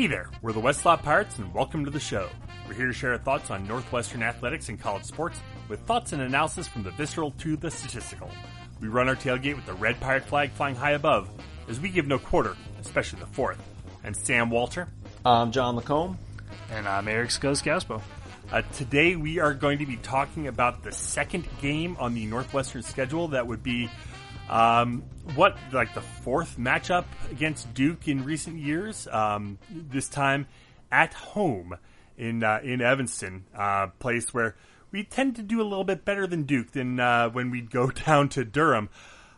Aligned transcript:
Hey 0.00 0.06
there, 0.06 0.30
we're 0.40 0.54
the 0.54 0.60
West 0.60 0.86
Lot 0.86 1.02
Pirates 1.02 1.36
and 1.36 1.52
welcome 1.52 1.84
to 1.84 1.90
the 1.90 2.00
show. 2.00 2.30
We're 2.66 2.72
here 2.72 2.86
to 2.86 2.92
share 2.94 3.12
our 3.12 3.18
thoughts 3.18 3.50
on 3.50 3.68
Northwestern 3.68 4.22
athletics 4.22 4.70
and 4.70 4.80
college 4.80 5.04
sports 5.04 5.38
with 5.68 5.78
thoughts 5.80 6.14
and 6.14 6.22
analysis 6.22 6.66
from 6.66 6.84
the 6.84 6.90
visceral 6.92 7.32
to 7.32 7.54
the 7.58 7.70
statistical. 7.70 8.30
We 8.80 8.88
run 8.88 9.10
our 9.10 9.14
tailgate 9.14 9.56
with 9.56 9.66
the 9.66 9.74
red 9.74 10.00
pirate 10.00 10.24
flag 10.24 10.52
flying 10.52 10.74
high 10.74 10.92
above 10.92 11.28
as 11.68 11.80
we 11.80 11.90
give 11.90 12.06
no 12.06 12.18
quarter, 12.18 12.56
especially 12.80 13.20
the 13.20 13.26
fourth. 13.26 13.62
And 14.02 14.16
Sam 14.16 14.48
Walter. 14.48 14.88
I'm 15.22 15.52
John 15.52 15.76
Lacombe. 15.76 16.16
And 16.70 16.88
I'm 16.88 17.06
Eric 17.06 17.28
Skoskaspo. 17.28 18.00
Uh, 18.50 18.62
today 18.72 19.16
we 19.16 19.38
are 19.38 19.52
going 19.52 19.80
to 19.80 19.86
be 19.86 19.98
talking 19.98 20.48
about 20.48 20.82
the 20.82 20.92
second 20.92 21.46
game 21.60 21.98
on 22.00 22.14
the 22.14 22.24
Northwestern 22.24 22.82
schedule 22.82 23.28
that 23.28 23.46
would 23.46 23.62
be 23.62 23.90
um, 24.50 25.04
what 25.36 25.56
like 25.72 25.94
the 25.94 26.00
fourth 26.00 26.58
matchup 26.58 27.04
against 27.30 27.72
Duke 27.72 28.08
in 28.08 28.24
recent 28.24 28.58
years. 28.58 29.06
Um, 29.10 29.58
this 29.70 30.08
time 30.08 30.48
at 30.90 31.14
home 31.14 31.76
in 32.18 32.42
uh, 32.42 32.60
in 32.62 32.82
Evanston, 32.82 33.44
uh, 33.56 33.86
place 34.00 34.34
where 34.34 34.56
we 34.90 35.04
tend 35.04 35.36
to 35.36 35.42
do 35.42 35.62
a 35.62 35.62
little 35.62 35.84
bit 35.84 36.04
better 36.04 36.26
than 36.26 36.42
Duke 36.42 36.72
than 36.72 36.98
uh, 36.98 37.30
when 37.30 37.50
we 37.50 37.60
go 37.60 37.90
down 38.06 38.28
to 38.30 38.44
Durham. 38.44 38.90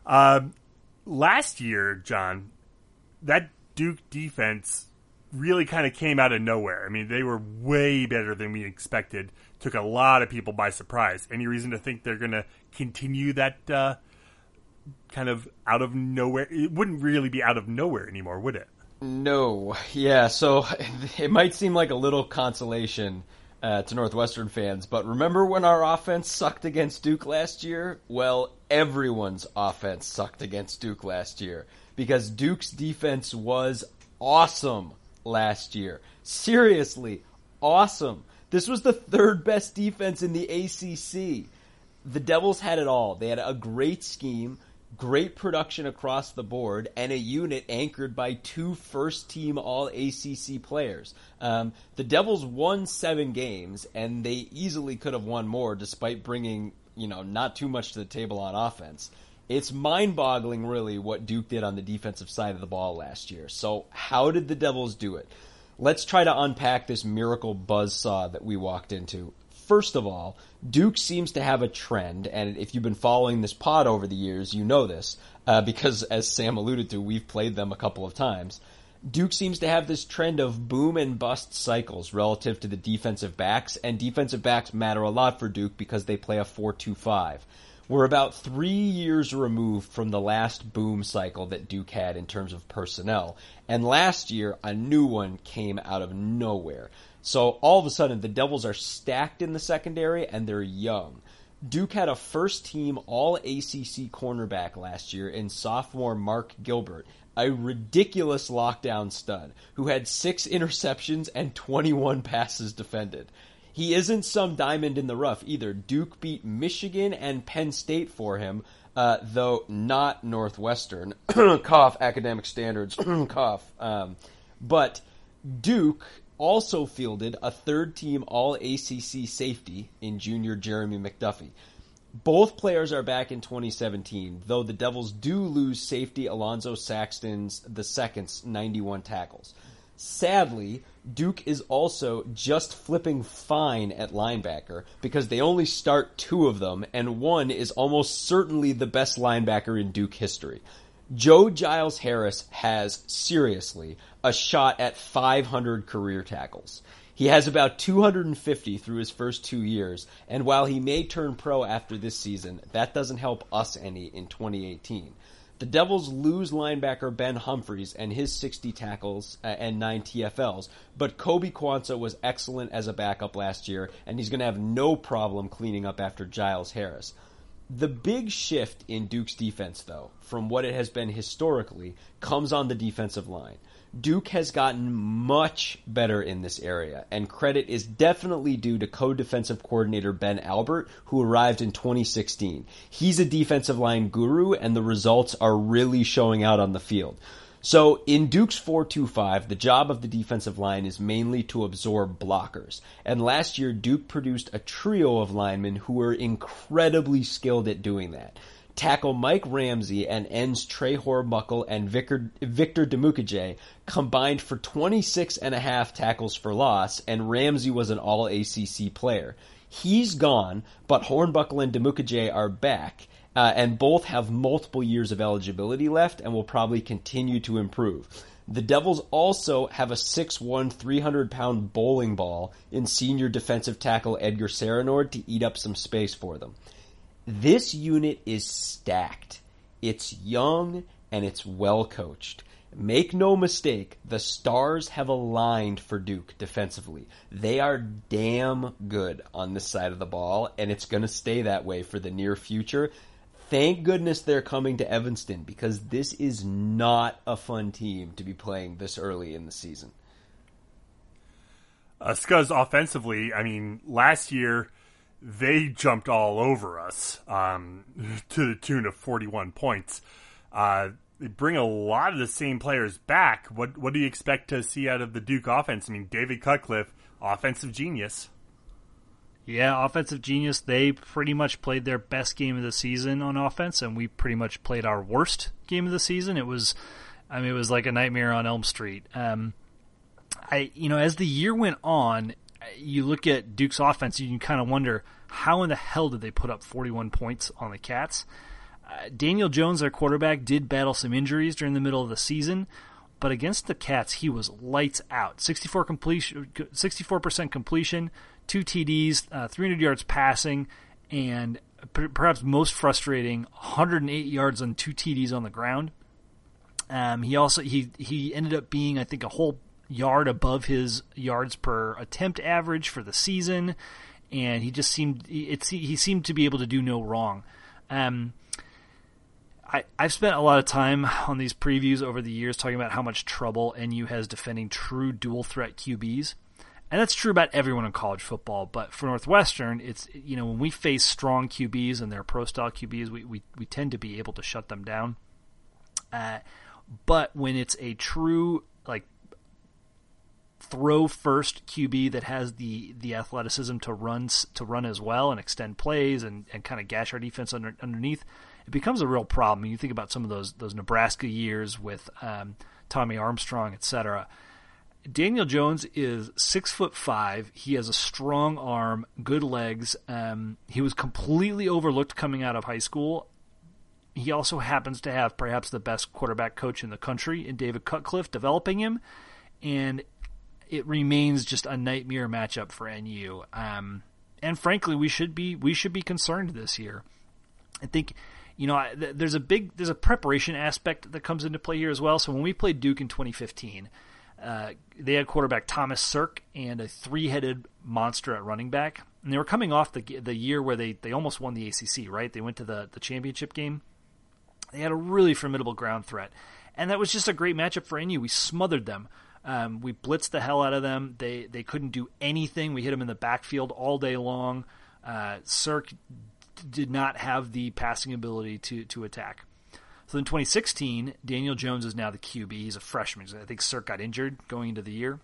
Uh, 0.06 0.40
last 1.04 1.60
year, 1.60 1.95
John, 1.95 2.51
that 3.20 3.51
Duke 3.74 3.98
defense 4.09 4.87
really 5.30 5.66
kind 5.66 5.87
of 5.87 5.92
came 5.92 6.18
out 6.18 6.32
of 6.32 6.40
nowhere. 6.40 6.87
I 6.87 6.88
mean, 6.88 7.09
they 7.09 7.23
were 7.23 7.40
way 7.60 8.06
better 8.06 8.34
than 8.34 8.52
we 8.52 8.65
expected. 8.65 9.30
Took 9.60 9.74
a 9.74 9.82
lot 9.82 10.23
of 10.23 10.30
people 10.30 10.54
by 10.54 10.70
surprise. 10.70 11.29
Any 11.30 11.46
reason 11.46 11.70
to 11.70 11.79
think 11.79 12.02
they're 12.02 12.16
going 12.16 12.32
to 12.32 12.46
continue 12.73 13.34
that? 13.34 14.01
Kind 15.10 15.28
of 15.28 15.48
out 15.66 15.82
of 15.82 15.95
nowhere. 15.95 16.46
It 16.50 16.72
wouldn't 16.72 17.02
really 17.02 17.28
be 17.28 17.42
out 17.42 17.56
of 17.56 17.68
nowhere 17.68 18.09
anymore, 18.09 18.40
would 18.40 18.57
it? 18.57 18.68
No. 19.01 19.76
Yeah, 19.93 20.29
so 20.29 20.65
it 21.18 21.30
might 21.30 21.54
seem 21.54 21.74
like 21.74 21.90
a 21.90 21.95
little 21.95 22.24
consolation 22.24 23.24
uh, 23.62 23.82
to 23.82 23.95
Northwestern 23.95 24.48
fans, 24.48 24.87
but 24.87 25.07
remember 25.07 25.45
when 25.46 25.65
our 25.65 25.84
offense 25.84 26.30
sucked 26.30 26.65
against 26.65 27.02
Duke 27.02 27.26
last 27.26 27.62
year? 27.62 28.01
Well, 28.09 28.52
everyone's 28.70 29.46
offense 29.54 30.07
sucked 30.07 30.42
against 30.42 30.80
Duke 30.80 31.04
last 31.04 31.40
year 31.40 31.66
because 31.95 32.29
Duke's 32.30 32.70
defense 32.70 33.35
was 33.35 33.85
awesome 34.18 34.92
last 35.24 35.74
year. 35.74 36.01
Seriously, 36.23 37.23
awesome. 37.60 38.24
This 38.51 38.68
was 38.68 38.82
the 38.82 38.92
third 38.92 39.45
best 39.45 39.74
defense 39.74 40.23
in 40.23 40.32
the 40.32 40.46
ACC. 40.46 41.48
The 42.04 42.20
Devils 42.20 42.60
had 42.60 42.79
it 42.79 42.88
all. 42.88 43.14
They 43.14 43.29
had 43.29 43.38
a 43.38 43.54
great 43.54 44.02
scheme 44.02 44.59
great 44.96 45.37
production 45.37 45.87
across 45.87 46.32
the 46.32 46.43
board, 46.43 46.88
and 46.96 47.12
a 47.12 47.16
unit 47.16 47.65
anchored 47.68 48.15
by 48.15 48.35
two 48.35 48.74
first 48.74 49.30
team 49.30 49.59
All 49.59 49.88
ACC 49.88 50.62
players. 50.62 51.15
Um, 51.40 51.73
the 51.96 52.04
Devils 52.04 52.45
won 52.45 52.87
seven 52.87 53.32
games, 53.32 53.87
and 53.95 54.24
they 54.24 54.48
easily 54.52 54.96
could 54.96 55.13
have 55.13 55.24
won 55.24 55.48
more 55.48 55.74
despite 55.74 56.23
bringing, 56.23 56.73
you 56.96 57.09
know, 57.09 57.23
not 57.23 57.57
too 57.57 57.68
much 57.68 57.93
to 57.93 58.01
the 58.01 58.04
table 58.04 58.38
on 58.38 58.54
offense. 58.54 59.10
It's 59.48 59.73
mind 59.73 60.16
boggling, 60.16 60.66
really, 60.66 60.98
what 60.98 61.26
Duke 61.26 61.48
did 61.48 61.65
on 61.65 61.76
the 61.76 61.82
defensive 61.82 62.30
side 62.30 62.54
of 62.54 62.60
the 62.60 62.66
ball 62.66 62.96
last 62.96 63.30
year. 63.30 63.48
So, 63.48 63.87
how 63.90 64.31
did 64.31 64.48
the 64.48 64.54
Devils 64.54 64.94
do 64.94 65.16
it? 65.16 65.28
Let's 65.78 66.04
try 66.04 66.22
to 66.22 66.41
unpack 66.41 66.87
this 66.87 67.04
miracle 67.04 67.54
buzzsaw 67.54 68.32
that 68.32 68.44
we 68.44 68.56
walked 68.56 68.93
into. 68.93 69.32
First 69.66 69.97
of 69.97 70.06
all, 70.06 70.37
Duke 70.69 70.99
seems 70.99 71.32
to 71.32 71.43
have 71.43 71.62
a 71.62 71.69
trend, 71.69 72.27
and 72.27 72.56
if 72.56 72.75
you've 72.75 72.82
been 72.82 72.94
following 72.94 73.41
this 73.41 73.53
pod 73.53 73.87
over 73.87 74.06
the 74.06 74.16
years, 74.16 74.54
you 74.54 74.65
know 74.65 74.87
this, 74.87 75.16
uh, 75.47 75.60
because 75.60 76.03
as 76.04 76.28
Sam 76.28 76.56
alluded 76.56 76.91
to, 76.91 77.00
we've 77.00 77.27
played 77.27 77.56
them 77.56 77.72
a 77.72 77.77
couple 77.77 78.04
of 78.04 78.15
times. 78.15 78.60
Duke 79.09 79.32
seems 79.32 79.59
to 79.60 79.69
have 79.69 79.88
this 79.88 80.04
trend 80.04 80.38
of 80.38 80.69
boom 80.69 80.97
and 80.97 81.19
bust 81.19 81.54
cycles 81.54 82.14
relative 82.14 82.60
to 82.60 82.69
the 82.69 82.76
defensive 82.76 83.36
backs, 83.36 83.76
and 83.76 83.98
defensive 83.98 84.42
backs 84.42 84.72
matter 84.72 85.03
a 85.03 85.10
lot 85.10 85.38
for 85.41 85.48
Duke 85.48 85.76
because 85.76 86.04
they 86.04 86.16
play 86.16 86.38
a 86.38 86.44
4 86.44 86.72
2 86.72 86.94
5. 86.94 87.44
We're 87.88 88.04
about 88.04 88.34
three 88.34 88.69
years 88.69 89.34
removed 89.34 89.91
from 89.92 90.10
the 90.10 90.20
last 90.20 90.72
boom 90.72 91.03
cycle 91.03 91.47
that 91.47 91.69
Duke 91.69 91.91
had 91.91 92.16
in 92.16 92.26
terms 92.26 92.53
of 92.53 92.69
personnel, 92.69 93.36
and 93.69 93.84
last 93.84 94.31
year 94.31 94.56
a 94.62 94.72
new 94.72 95.04
one 95.04 95.38
came 95.38 95.81
out 95.84 96.00
of 96.00 96.15
nowhere. 96.15 96.91
So 97.22 97.50
all 97.60 97.78
of 97.78 97.87
a 97.87 97.91
sudden, 97.91 98.21
the 98.21 98.28
Devils 98.28 98.65
are 98.65 98.75
stacked 98.75 99.43
in 99.43 99.53
the 99.53 99.59
secondary 99.59 100.28
and 100.28 100.47
they're 100.47 100.60
young. 100.60 101.22
Duke 101.66 101.93
had 101.93 102.09
a 102.09 102.16
first 102.16 102.66
team 102.66 102.99
all 103.06 103.37
ACC 103.37 104.10
cornerback 104.10 104.77
last 104.77 105.12
year 105.12 105.28
in 105.28 105.49
sophomore 105.49 106.16
Mark 106.16 106.55
Gilbert, 106.60 107.06
a 107.37 107.50
ridiculous 107.50 108.50
lockdown 108.50 109.12
stud 109.12 109.53
who 109.75 109.87
had 109.87 110.09
six 110.09 110.47
interceptions 110.50 111.28
and 111.34 111.55
21 111.55 112.22
passes 112.22 112.72
defended. 112.72 113.31
He 113.72 113.94
isn't 113.94 114.25
some 114.25 114.56
diamond 114.56 114.99
in 114.99 115.06
the 115.06 115.16
rough 115.16 115.43
either. 115.47 115.72
Duke 115.72 116.21
beat 116.21 116.44
Michigan 116.44 117.15
and 117.15 117.47
Penn 117.47 117.72
State 117.72 118.10
for 118.10 118.37
him, 118.37 118.65
uh, 118.97 119.19
though 119.22 119.65
not 119.69 120.25
Northwestern. 120.25 121.15
cough, 121.62 121.97
academic 122.00 122.44
standards, 122.44 122.97
cough. 123.28 123.65
Um, 123.81 124.16
but 124.60 125.00
Duke 125.60 126.04
also 126.38 126.87
fielded 126.87 127.37
a 127.43 127.50
third 127.50 127.97
team 127.97 128.25
All 128.26 128.54
ACC 128.54 129.26
safety 129.26 129.91
in 130.00 130.19
junior 130.19 130.56
Jeremy 130.56 130.98
McDuffie. 130.98 131.50
Both 132.15 132.59
players 132.59 132.93
are 132.93 133.03
back 133.03 133.32
in 133.32 133.41
2017, 133.41 134.42
though 134.47 134.62
the 134.62 134.75
Devils 134.75 135.12
do 135.12 135.41
lose 135.41 135.81
safety 135.81 136.26
Alonzo 136.26 136.75
Saxton's 136.75 137.60
the 137.60 137.84
second's 137.84 138.44
91 138.44 139.03
tackles. 139.03 139.54
Sadly, 139.97 140.82
Duke 141.15 141.47
is 141.47 141.62
also 141.69 142.25
just 142.34 142.75
flipping 142.75 143.22
fine 143.22 143.92
at 143.92 144.12
linebacker 144.12 144.84
because 145.00 145.28
they 145.28 145.41
only 145.41 145.65
start 145.65 146.19
two 146.19 146.48
of 146.48 146.59
them, 146.59 146.84
and 146.92 147.21
one 147.21 147.50
is 147.50 147.71
almost 147.71 148.26
certainly 148.26 148.72
the 148.72 148.87
best 148.87 149.19
linebacker 149.19 149.81
in 149.81 149.92
Duke 149.92 150.15
history. 150.15 150.60
Joe 151.14 151.50
Giles 151.50 151.98
Harris 151.98 152.46
has 152.52 153.02
seriously 153.06 153.98
a 154.24 154.32
shot 154.32 154.80
at 154.80 154.96
500 154.96 155.84
career 155.84 156.22
tackles. 156.22 156.80
He 157.14 157.26
has 157.26 157.46
about 157.46 157.78
250 157.78 158.78
through 158.78 158.96
his 158.96 159.10
first 159.10 159.44
two 159.44 159.62
years, 159.62 160.06
and 160.26 160.46
while 160.46 160.64
he 160.64 160.80
may 160.80 161.04
turn 161.04 161.34
pro 161.34 161.64
after 161.64 161.98
this 161.98 162.16
season, 162.16 162.60
that 162.72 162.94
doesn't 162.94 163.18
help 163.18 163.46
us 163.52 163.76
any 163.76 164.06
in 164.06 164.26
2018. 164.26 165.12
The 165.58 165.66
Devils 165.66 166.08
lose 166.08 166.50
linebacker 166.50 167.14
Ben 167.14 167.36
Humphreys 167.36 167.92
and 167.92 168.10
his 168.10 168.32
60 168.32 168.72
tackles 168.72 169.36
uh, 169.44 169.48
and 169.48 169.78
9 169.78 170.02
TFLs, 170.02 170.68
but 170.96 171.18
Koby 171.18 171.52
Quansah 171.52 171.98
was 171.98 172.16
excellent 172.22 172.72
as 172.72 172.88
a 172.88 172.92
backup 172.94 173.36
last 173.36 173.68
year, 173.68 173.90
and 174.06 174.18
he's 174.18 174.30
going 174.30 174.40
to 174.40 174.46
have 174.46 174.58
no 174.58 174.96
problem 174.96 175.50
cleaning 175.50 175.84
up 175.84 176.00
after 176.00 176.24
Giles 176.24 176.72
Harris. 176.72 177.12
The 177.70 177.88
big 177.88 178.30
shift 178.30 178.84
in 178.86 179.06
Duke's 179.06 179.34
defense, 179.34 179.82
though, 179.82 180.10
from 180.20 180.48
what 180.48 180.64
it 180.64 180.74
has 180.74 180.90
been 180.90 181.08
historically, 181.08 181.94
comes 182.20 182.52
on 182.52 182.68
the 182.68 182.74
defensive 182.74 183.28
line. 183.28 183.56
Duke 183.98 184.28
has 184.28 184.50
gotten 184.50 184.92
much 184.92 185.78
better 185.86 186.22
in 186.22 186.40
this 186.40 186.58
area, 186.58 187.04
and 187.10 187.28
credit 187.28 187.68
is 187.68 187.84
definitely 187.84 188.56
due 188.56 188.78
to 188.78 188.86
co-defensive 188.86 189.62
coordinator 189.62 190.14
Ben 190.14 190.38
Albert, 190.38 190.88
who 191.06 191.20
arrived 191.20 191.60
in 191.60 191.72
2016. 191.72 192.66
He's 192.88 193.20
a 193.20 193.24
defensive 193.24 193.78
line 193.78 194.08
guru, 194.08 194.54
and 194.54 194.74
the 194.74 194.82
results 194.82 195.34
are 195.40 195.56
really 195.56 196.04
showing 196.04 196.42
out 196.42 196.58
on 196.58 196.72
the 196.72 196.80
field. 196.80 197.18
So 197.64 198.02
in 198.06 198.26
Duke's 198.26 198.58
4-2-5, 198.58 199.46
the 199.46 199.54
job 199.54 199.92
of 199.92 200.02
the 200.02 200.08
defensive 200.08 200.58
line 200.58 200.84
is 200.84 200.98
mainly 200.98 201.44
to 201.44 201.62
absorb 201.62 202.18
blockers. 202.18 202.80
And 203.04 203.22
last 203.22 203.56
year, 203.56 203.72
Duke 203.72 204.08
produced 204.08 204.50
a 204.52 204.58
trio 204.58 205.18
of 205.18 205.30
linemen 205.30 205.76
who 205.76 205.92
were 205.92 206.12
incredibly 206.12 207.22
skilled 207.22 207.68
at 207.68 207.80
doing 207.80 208.10
that. 208.10 208.36
Tackle 208.74 209.12
Mike 209.12 209.44
Ramsey 209.46 210.09
and 210.09 210.26
ends 210.26 210.66
Trey 210.66 210.97
Hornbuckle 210.97 211.66
and 211.68 211.88
Victor, 211.88 212.32
Victor 212.41 212.84
combined 213.86 214.42
for 214.42 214.56
26 214.56 215.36
and 215.36 215.54
a 215.54 215.60
half 215.60 215.94
tackles 215.94 216.34
for 216.34 216.53
loss, 216.53 217.00
and 217.06 217.30
Ramsey 217.30 217.70
was 217.70 217.91
an 217.91 217.98
all 218.00 218.26
ACC 218.26 218.92
player. 218.92 219.36
He's 219.68 220.16
gone, 220.16 220.65
but 220.88 221.03
Hornbuckle 221.03 221.62
and 221.62 221.72
Dimukeje 221.72 222.34
are 222.34 222.48
back 222.48 223.06
uh, 223.34 223.52
and 223.54 223.78
both 223.78 224.04
have 224.04 224.30
multiple 224.30 224.82
years 224.82 225.12
of 225.12 225.20
eligibility 225.20 225.88
left 225.88 226.20
and 226.20 226.32
will 226.32 226.44
probably 226.44 226.80
continue 226.80 227.40
to 227.40 227.58
improve. 227.58 228.06
The 228.48 228.62
Devils 228.62 229.02
also 229.10 229.68
have 229.68 229.90
a 229.90 229.94
6'1", 229.94 230.72
300 230.72 231.30
pound 231.30 231.72
bowling 231.72 232.16
ball 232.16 232.52
in 232.70 232.86
senior 232.86 233.28
defensive 233.28 233.78
tackle 233.78 234.18
Edgar 234.20 234.48
Cerenord 234.48 235.12
to 235.12 235.30
eat 235.30 235.42
up 235.42 235.56
some 235.56 235.74
space 235.74 236.14
for 236.14 236.38
them. 236.38 236.54
This 237.26 237.72
unit 237.72 238.20
is 238.26 238.44
stacked. 238.44 239.40
It's 239.80 240.12
young 240.12 240.84
and 241.10 241.24
it's 241.24 241.46
well 241.46 241.84
coached. 241.84 242.42
Make 242.74 243.12
no 243.12 243.36
mistake, 243.36 243.98
the 244.04 244.18
stars 244.18 244.88
have 244.88 245.08
aligned 245.08 245.78
for 245.78 245.98
Duke 245.98 246.34
defensively. 246.38 247.06
They 247.30 247.60
are 247.60 247.76
damn 247.76 248.74
good 248.88 249.20
on 249.34 249.52
this 249.52 249.66
side 249.66 249.92
of 249.92 249.98
the 249.98 250.06
ball, 250.06 250.48
and 250.56 250.70
it's 250.70 250.86
going 250.86 251.02
to 251.02 251.08
stay 251.08 251.42
that 251.42 251.66
way 251.66 251.82
for 251.82 251.98
the 251.98 252.10
near 252.10 252.34
future 252.34 252.90
thank 253.53 253.83
goodness 253.83 254.22
they're 254.22 254.41
coming 254.41 254.78
to 254.78 254.91
Evanston 254.91 255.43
because 255.43 255.78
this 255.81 256.15
is 256.15 256.43
not 256.43 257.21
a 257.27 257.37
fun 257.37 257.71
team 257.71 258.13
to 258.17 258.25
be 258.25 258.33
playing 258.33 258.79
this 258.79 258.97
early 258.97 259.35
in 259.35 259.45
the 259.45 259.53
season. 259.53 259.91
Uh, 262.01 262.13
Scuzz 262.13 262.51
offensively, 262.51 263.31
I 263.31 263.43
mean, 263.43 263.83
last 263.87 264.33
year 264.33 264.71
they 265.21 265.69
jumped 265.69 266.09
all 266.09 266.39
over 266.39 266.81
us 266.81 267.21
um, 267.29 267.85
to 268.31 268.55
the 268.55 268.55
tune 268.55 268.87
of 268.87 268.95
41 268.95 269.53
points. 269.53 270.01
Uh, 270.51 270.89
they 271.21 271.27
bring 271.27 271.59
a 271.59 271.67
lot 271.67 272.15
of 272.15 272.19
the 272.19 272.27
same 272.27 272.59
players 272.59 272.97
back. 272.97 273.49
What 273.49 273.77
what 273.77 273.93
do 273.93 273.99
you 273.99 274.07
expect 274.07 274.49
to 274.49 274.63
see 274.63 274.89
out 274.89 275.03
of 275.03 275.13
the 275.13 275.21
Duke 275.21 275.47
offense? 275.47 275.91
I 275.91 275.93
mean, 275.93 276.09
David 276.11 276.41
Cutcliffe, 276.41 276.95
offensive 277.21 277.73
genius. 277.73 278.31
Yeah, 279.44 279.85
offensive 279.85 280.23
genius. 280.23 280.61
They 280.61 280.93
pretty 280.93 281.35
much 281.35 281.61
played 281.62 281.85
their 281.85 281.99
best 281.99 282.37
game 282.37 282.56
of 282.56 282.62
the 282.62 282.73
season 282.73 283.23
on 283.23 283.37
offense, 283.37 283.83
and 283.83 283.97
we 283.97 284.06
pretty 284.06 284.37
much 284.37 284.62
played 284.62 284.85
our 284.85 285.03
worst 285.03 285.50
game 285.67 285.87
of 285.87 285.93
the 285.93 285.99
season. 285.99 286.37
It 286.37 286.47
was, 286.47 286.75
I 287.29 287.41
mean, 287.41 287.50
it 287.50 287.55
was 287.55 287.71
like 287.71 287.87
a 287.87 287.93
nightmare 287.93 288.33
on 288.33 288.47
Elm 288.47 288.62
Street. 288.62 289.05
Um, 289.15 289.55
I, 290.50 290.71
you 290.75 290.89
know, 290.89 290.99
as 290.99 291.17
the 291.17 291.27
year 291.27 291.55
went 291.55 291.79
on, 291.83 292.35
you 292.77 293.05
look 293.05 293.27
at 293.27 293.56
Duke's 293.56 293.81
offense, 293.81 294.21
you 294.21 294.29
can 294.29 294.39
kind 294.39 294.61
of 294.61 294.69
wonder 294.69 295.03
how 295.29 295.62
in 295.62 295.71
the 295.71 295.77
hell 295.77 296.09
did 296.09 296.21
they 296.21 296.31
put 296.31 296.50
up 296.50 296.62
41 296.62 297.11
points 297.11 297.50
on 297.59 297.71
the 297.71 297.79
Cats? 297.79 298.27
Uh, 298.87 299.09
Daniel 299.17 299.49
Jones, 299.49 299.81
their 299.81 299.91
quarterback, 299.91 300.44
did 300.44 300.69
battle 300.69 300.94
some 300.94 301.15
injuries 301.15 301.56
during 301.56 301.75
the 301.75 301.81
middle 301.81 302.03
of 302.03 302.11
the 302.11 302.17
season, 302.17 302.67
but 303.23 303.31
against 303.31 303.69
the 303.69 303.75
Cats, 303.77 304.15
he 304.15 304.29
was 304.29 304.51
lights 304.51 305.01
out. 305.09 305.41
64 305.41 305.85
completion, 305.85 306.49
64% 306.57 307.53
completion, 307.53 308.11
two 308.49 308.65
TDs, 308.65 309.29
uh, 309.31 309.47
300 309.47 309.81
yards 309.81 310.03
passing, 310.03 310.67
and 311.09 311.61
perhaps 311.93 312.43
most 312.43 312.75
frustrating, 312.75 313.47
108 313.53 314.27
yards 314.27 314.61
on 314.61 314.75
two 314.75 314.93
TDs 314.93 315.33
on 315.33 315.45
the 315.45 315.51
ground. 315.51 315.93
Um, 316.91 317.23
he 317.23 317.37
also 317.37 317.63
he 317.63 317.91
he 317.97 318.35
ended 318.35 318.55
up 318.55 318.71
being 318.71 318.99
I 318.99 319.05
think 319.05 319.23
a 319.23 319.29
whole 319.29 319.61
yard 319.89 320.27
above 320.27 320.65
his 320.65 321.05
yards 321.15 321.55
per 321.55 321.97
attempt 321.99 322.41
average 322.41 322.89
for 322.89 323.05
the 323.05 323.13
season, 323.13 323.77
and 324.33 324.65
he 324.65 324.73
just 324.73 324.91
seemed 324.91 325.27
it 325.31 325.65
he 325.69 325.95
seemed 325.95 326.25
to 326.25 326.35
be 326.35 326.45
able 326.45 326.59
to 326.59 326.67
do 326.67 326.83
no 326.83 327.01
wrong. 327.01 327.45
Um, 327.89 328.33
I, 329.73 329.85
I've 329.99 330.13
spent 330.13 330.37
a 330.37 330.41
lot 330.41 330.59
of 330.59 330.67
time 330.67 331.07
on 331.27 331.39
these 331.39 331.55
previews 331.55 332.03
over 332.03 332.21
the 332.21 332.31
years 332.31 332.57
talking 332.57 332.75
about 332.75 332.93
how 332.93 333.03
much 333.03 333.25
trouble 333.25 333.75
NU 333.79 334.05
has 334.07 334.29
defending 334.29 334.69
true 334.69 335.13
dual 335.13 335.43
threat 335.43 335.77
QBs. 335.77 336.35
And 336.91 337.01
that's 337.01 337.15
true 337.15 337.31
about 337.31 337.49
everyone 337.55 337.87
in 337.87 337.93
college 337.93 338.23
football, 338.23 338.67
but 338.67 338.93
for 338.93 339.07
Northwestern, 339.07 339.81
it's 339.81 340.09
you 340.13 340.37
know 340.37 340.45
when 340.45 340.59
we 340.59 340.69
face 340.69 341.05
strong 341.05 341.49
QBs 341.49 342.03
and 342.03 342.13
their 342.13 342.23
pro 342.23 342.45
style 342.45 342.71
QBs, 342.71 343.09
we, 343.09 343.25
we, 343.25 343.43
we 343.57 343.65
tend 343.65 343.93
to 343.93 343.99
be 343.99 344.19
able 344.19 344.35
to 344.35 344.43
shut 344.43 344.69
them 344.69 344.85
down. 344.85 345.17
Uh, 346.13 346.41
but 347.07 347.35
when 347.35 347.57
it's 347.57 347.77
a 347.81 347.95
true 347.95 348.65
like 348.87 349.07
throw 350.61 351.09
first 351.09 351.65
QB 351.67 352.13
that 352.13 352.25
has 352.25 352.55
the 352.55 352.95
the 352.99 353.15
athleticism 353.15 353.79
to 353.79 353.95
run 353.95 354.29
to 354.53 354.63
run 354.63 354.85
as 354.85 355.01
well 355.01 355.31
and 355.31 355.41
extend 355.41 355.79
plays 355.79 356.23
and, 356.23 356.45
and 356.53 356.63
kind 356.63 356.79
of 356.79 356.89
gash 356.89 357.15
our 357.15 357.19
defense 357.19 357.55
under, 357.55 357.75
underneath, 357.81 358.23
it 358.67 358.70
becomes 358.70 359.00
a 359.00 359.06
real 359.06 359.25
problem. 359.25 359.67
You 359.67 359.76
think 359.76 359.91
about 359.91 360.12
some 360.12 360.25
of 360.25 360.31
those 360.31 360.53
those 360.55 360.75
Nebraska 360.75 361.26
years 361.26 361.79
with 361.79 362.09
um, 362.20 362.56
Tommy 362.88 363.17
Armstrong, 363.17 363.75
etc. 363.75 364.26
Daniel 365.11 365.44
Jones 365.44 365.85
is 365.94 366.31
six 366.37 366.70
foot 366.70 366.94
five. 366.94 367.50
He 367.55 367.75
has 367.75 367.88
a 367.88 367.93
strong 367.93 368.56
arm, 368.59 369.05
good 369.23 369.43
legs. 369.43 369.97
Um, 370.06 370.59
he 370.69 370.81
was 370.81 370.94
completely 370.94 371.69
overlooked 371.69 372.14
coming 372.14 372.43
out 372.43 372.55
of 372.55 372.64
high 372.64 372.79
school. 372.79 373.26
He 374.14 374.31
also 374.31 374.59
happens 374.59 375.00
to 375.03 375.12
have 375.12 375.37
perhaps 375.37 375.70
the 375.70 375.81
best 375.81 376.12
quarterback 376.12 376.55
coach 376.55 376.85
in 376.85 376.91
the 376.91 376.99
country 376.99 377.47
in 377.47 377.56
David 377.56 377.85
Cutcliffe 377.85 378.31
developing 378.31 378.79
him, 378.79 379.00
and 379.62 380.03
it 380.69 380.87
remains 380.87 381.44
just 381.44 381.67
a 381.67 381.76
nightmare 381.76 382.29
matchup 382.29 382.70
for 382.70 382.91
NU. 382.91 383.43
Um, 383.53 384.03
and 384.43 384.58
frankly, 384.58 384.94
we 384.94 385.08
should 385.08 385.35
be 385.35 385.56
we 385.56 385.75
should 385.75 385.93
be 385.93 386.03
concerned 386.03 386.50
this 386.50 386.79
year. 386.79 387.03
I 387.82 387.87
think 387.87 388.15
you 388.62 388.69
know 388.69 388.82
there's 388.94 389.35
a 389.35 389.41
big 389.41 389.76
there's 389.76 389.88
a 389.88 389.94
preparation 389.94 390.55
aspect 390.55 391.12
that 391.12 391.20
comes 391.20 391.44
into 391.44 391.59
play 391.59 391.76
here 391.79 391.91
as 391.91 392.00
well. 392.00 392.19
So 392.19 392.32
when 392.32 392.43
we 392.43 392.53
played 392.53 392.81
Duke 392.81 393.00
in 393.00 393.09
2015 393.09 393.88
uh, 394.43 394.73
they 394.99 395.14
had 395.14 395.26
quarterback 395.26 395.67
Thomas 395.67 396.00
Sirk 396.00 396.43
and 396.55 396.81
a 396.81 396.88
three-headed 396.88 397.67
monster 397.85 398.35
at 398.35 398.43
running 398.43 398.70
back, 398.70 399.06
and 399.23 399.32
they 399.32 399.38
were 399.38 399.44
coming 399.44 399.73
off 399.73 399.93
the 399.93 400.03
the 400.03 400.35
year 400.35 400.61
where 400.61 400.75
they, 400.75 400.94
they 401.00 401.12
almost 401.12 401.41
won 401.41 401.55
the 401.55 401.69
ACC. 401.69 402.11
Right, 402.11 402.32
they 402.32 402.41
went 402.41 402.56
to 402.56 402.64
the 402.64 402.88
the 402.91 403.00
championship 403.00 403.55
game. 403.55 403.82
They 404.73 404.81
had 404.81 404.91
a 404.91 404.97
really 404.97 405.35
formidable 405.35 405.75
ground 405.75 406.06
threat, 406.06 406.32
and 406.76 406.91
that 406.91 406.99
was 406.99 407.12
just 407.12 407.29
a 407.29 407.32
great 407.32 407.56
matchup 407.56 407.85
for 407.85 408.05
NU. 408.05 408.20
We 408.20 408.29
smothered 408.29 408.85
them. 408.85 409.08
Um, 409.44 409.81
we 409.81 409.93
blitzed 409.93 410.31
the 410.31 410.41
hell 410.41 410.62
out 410.62 410.73
of 410.73 410.82
them. 410.82 411.15
They 411.19 411.47
they 411.47 411.62
couldn't 411.62 411.91
do 411.91 412.08
anything. 412.20 412.75
We 412.75 412.82
hit 412.82 412.91
them 412.91 413.03
in 413.03 413.08
the 413.08 413.15
backfield 413.15 413.70
all 413.70 413.99
day 413.99 414.17
long. 414.17 414.65
Uh, 415.05 415.38
Sirk 415.44 415.93
did 416.69 416.91
not 416.91 417.19
have 417.19 417.53
the 417.53 417.70
passing 417.70 418.12
ability 418.12 418.59
to 418.59 418.85
to 418.85 419.05
attack. 419.05 419.44
So 420.06 420.19
in 420.19 420.25
2016, 420.25 421.14
Daniel 421.25 421.55
Jones 421.55 421.85
is 421.85 421.94
now 421.94 422.11
the 422.11 422.19
QB. 422.19 422.53
He's 422.53 422.76
a 422.76 422.81
freshman. 422.81 423.26
I 423.41 423.44
think 423.44 423.62
Sirk 423.62 423.87
got 423.87 424.00
injured 424.00 424.37
going 424.49 424.70
into 424.70 424.82
the 424.82 424.93
year. 424.93 425.20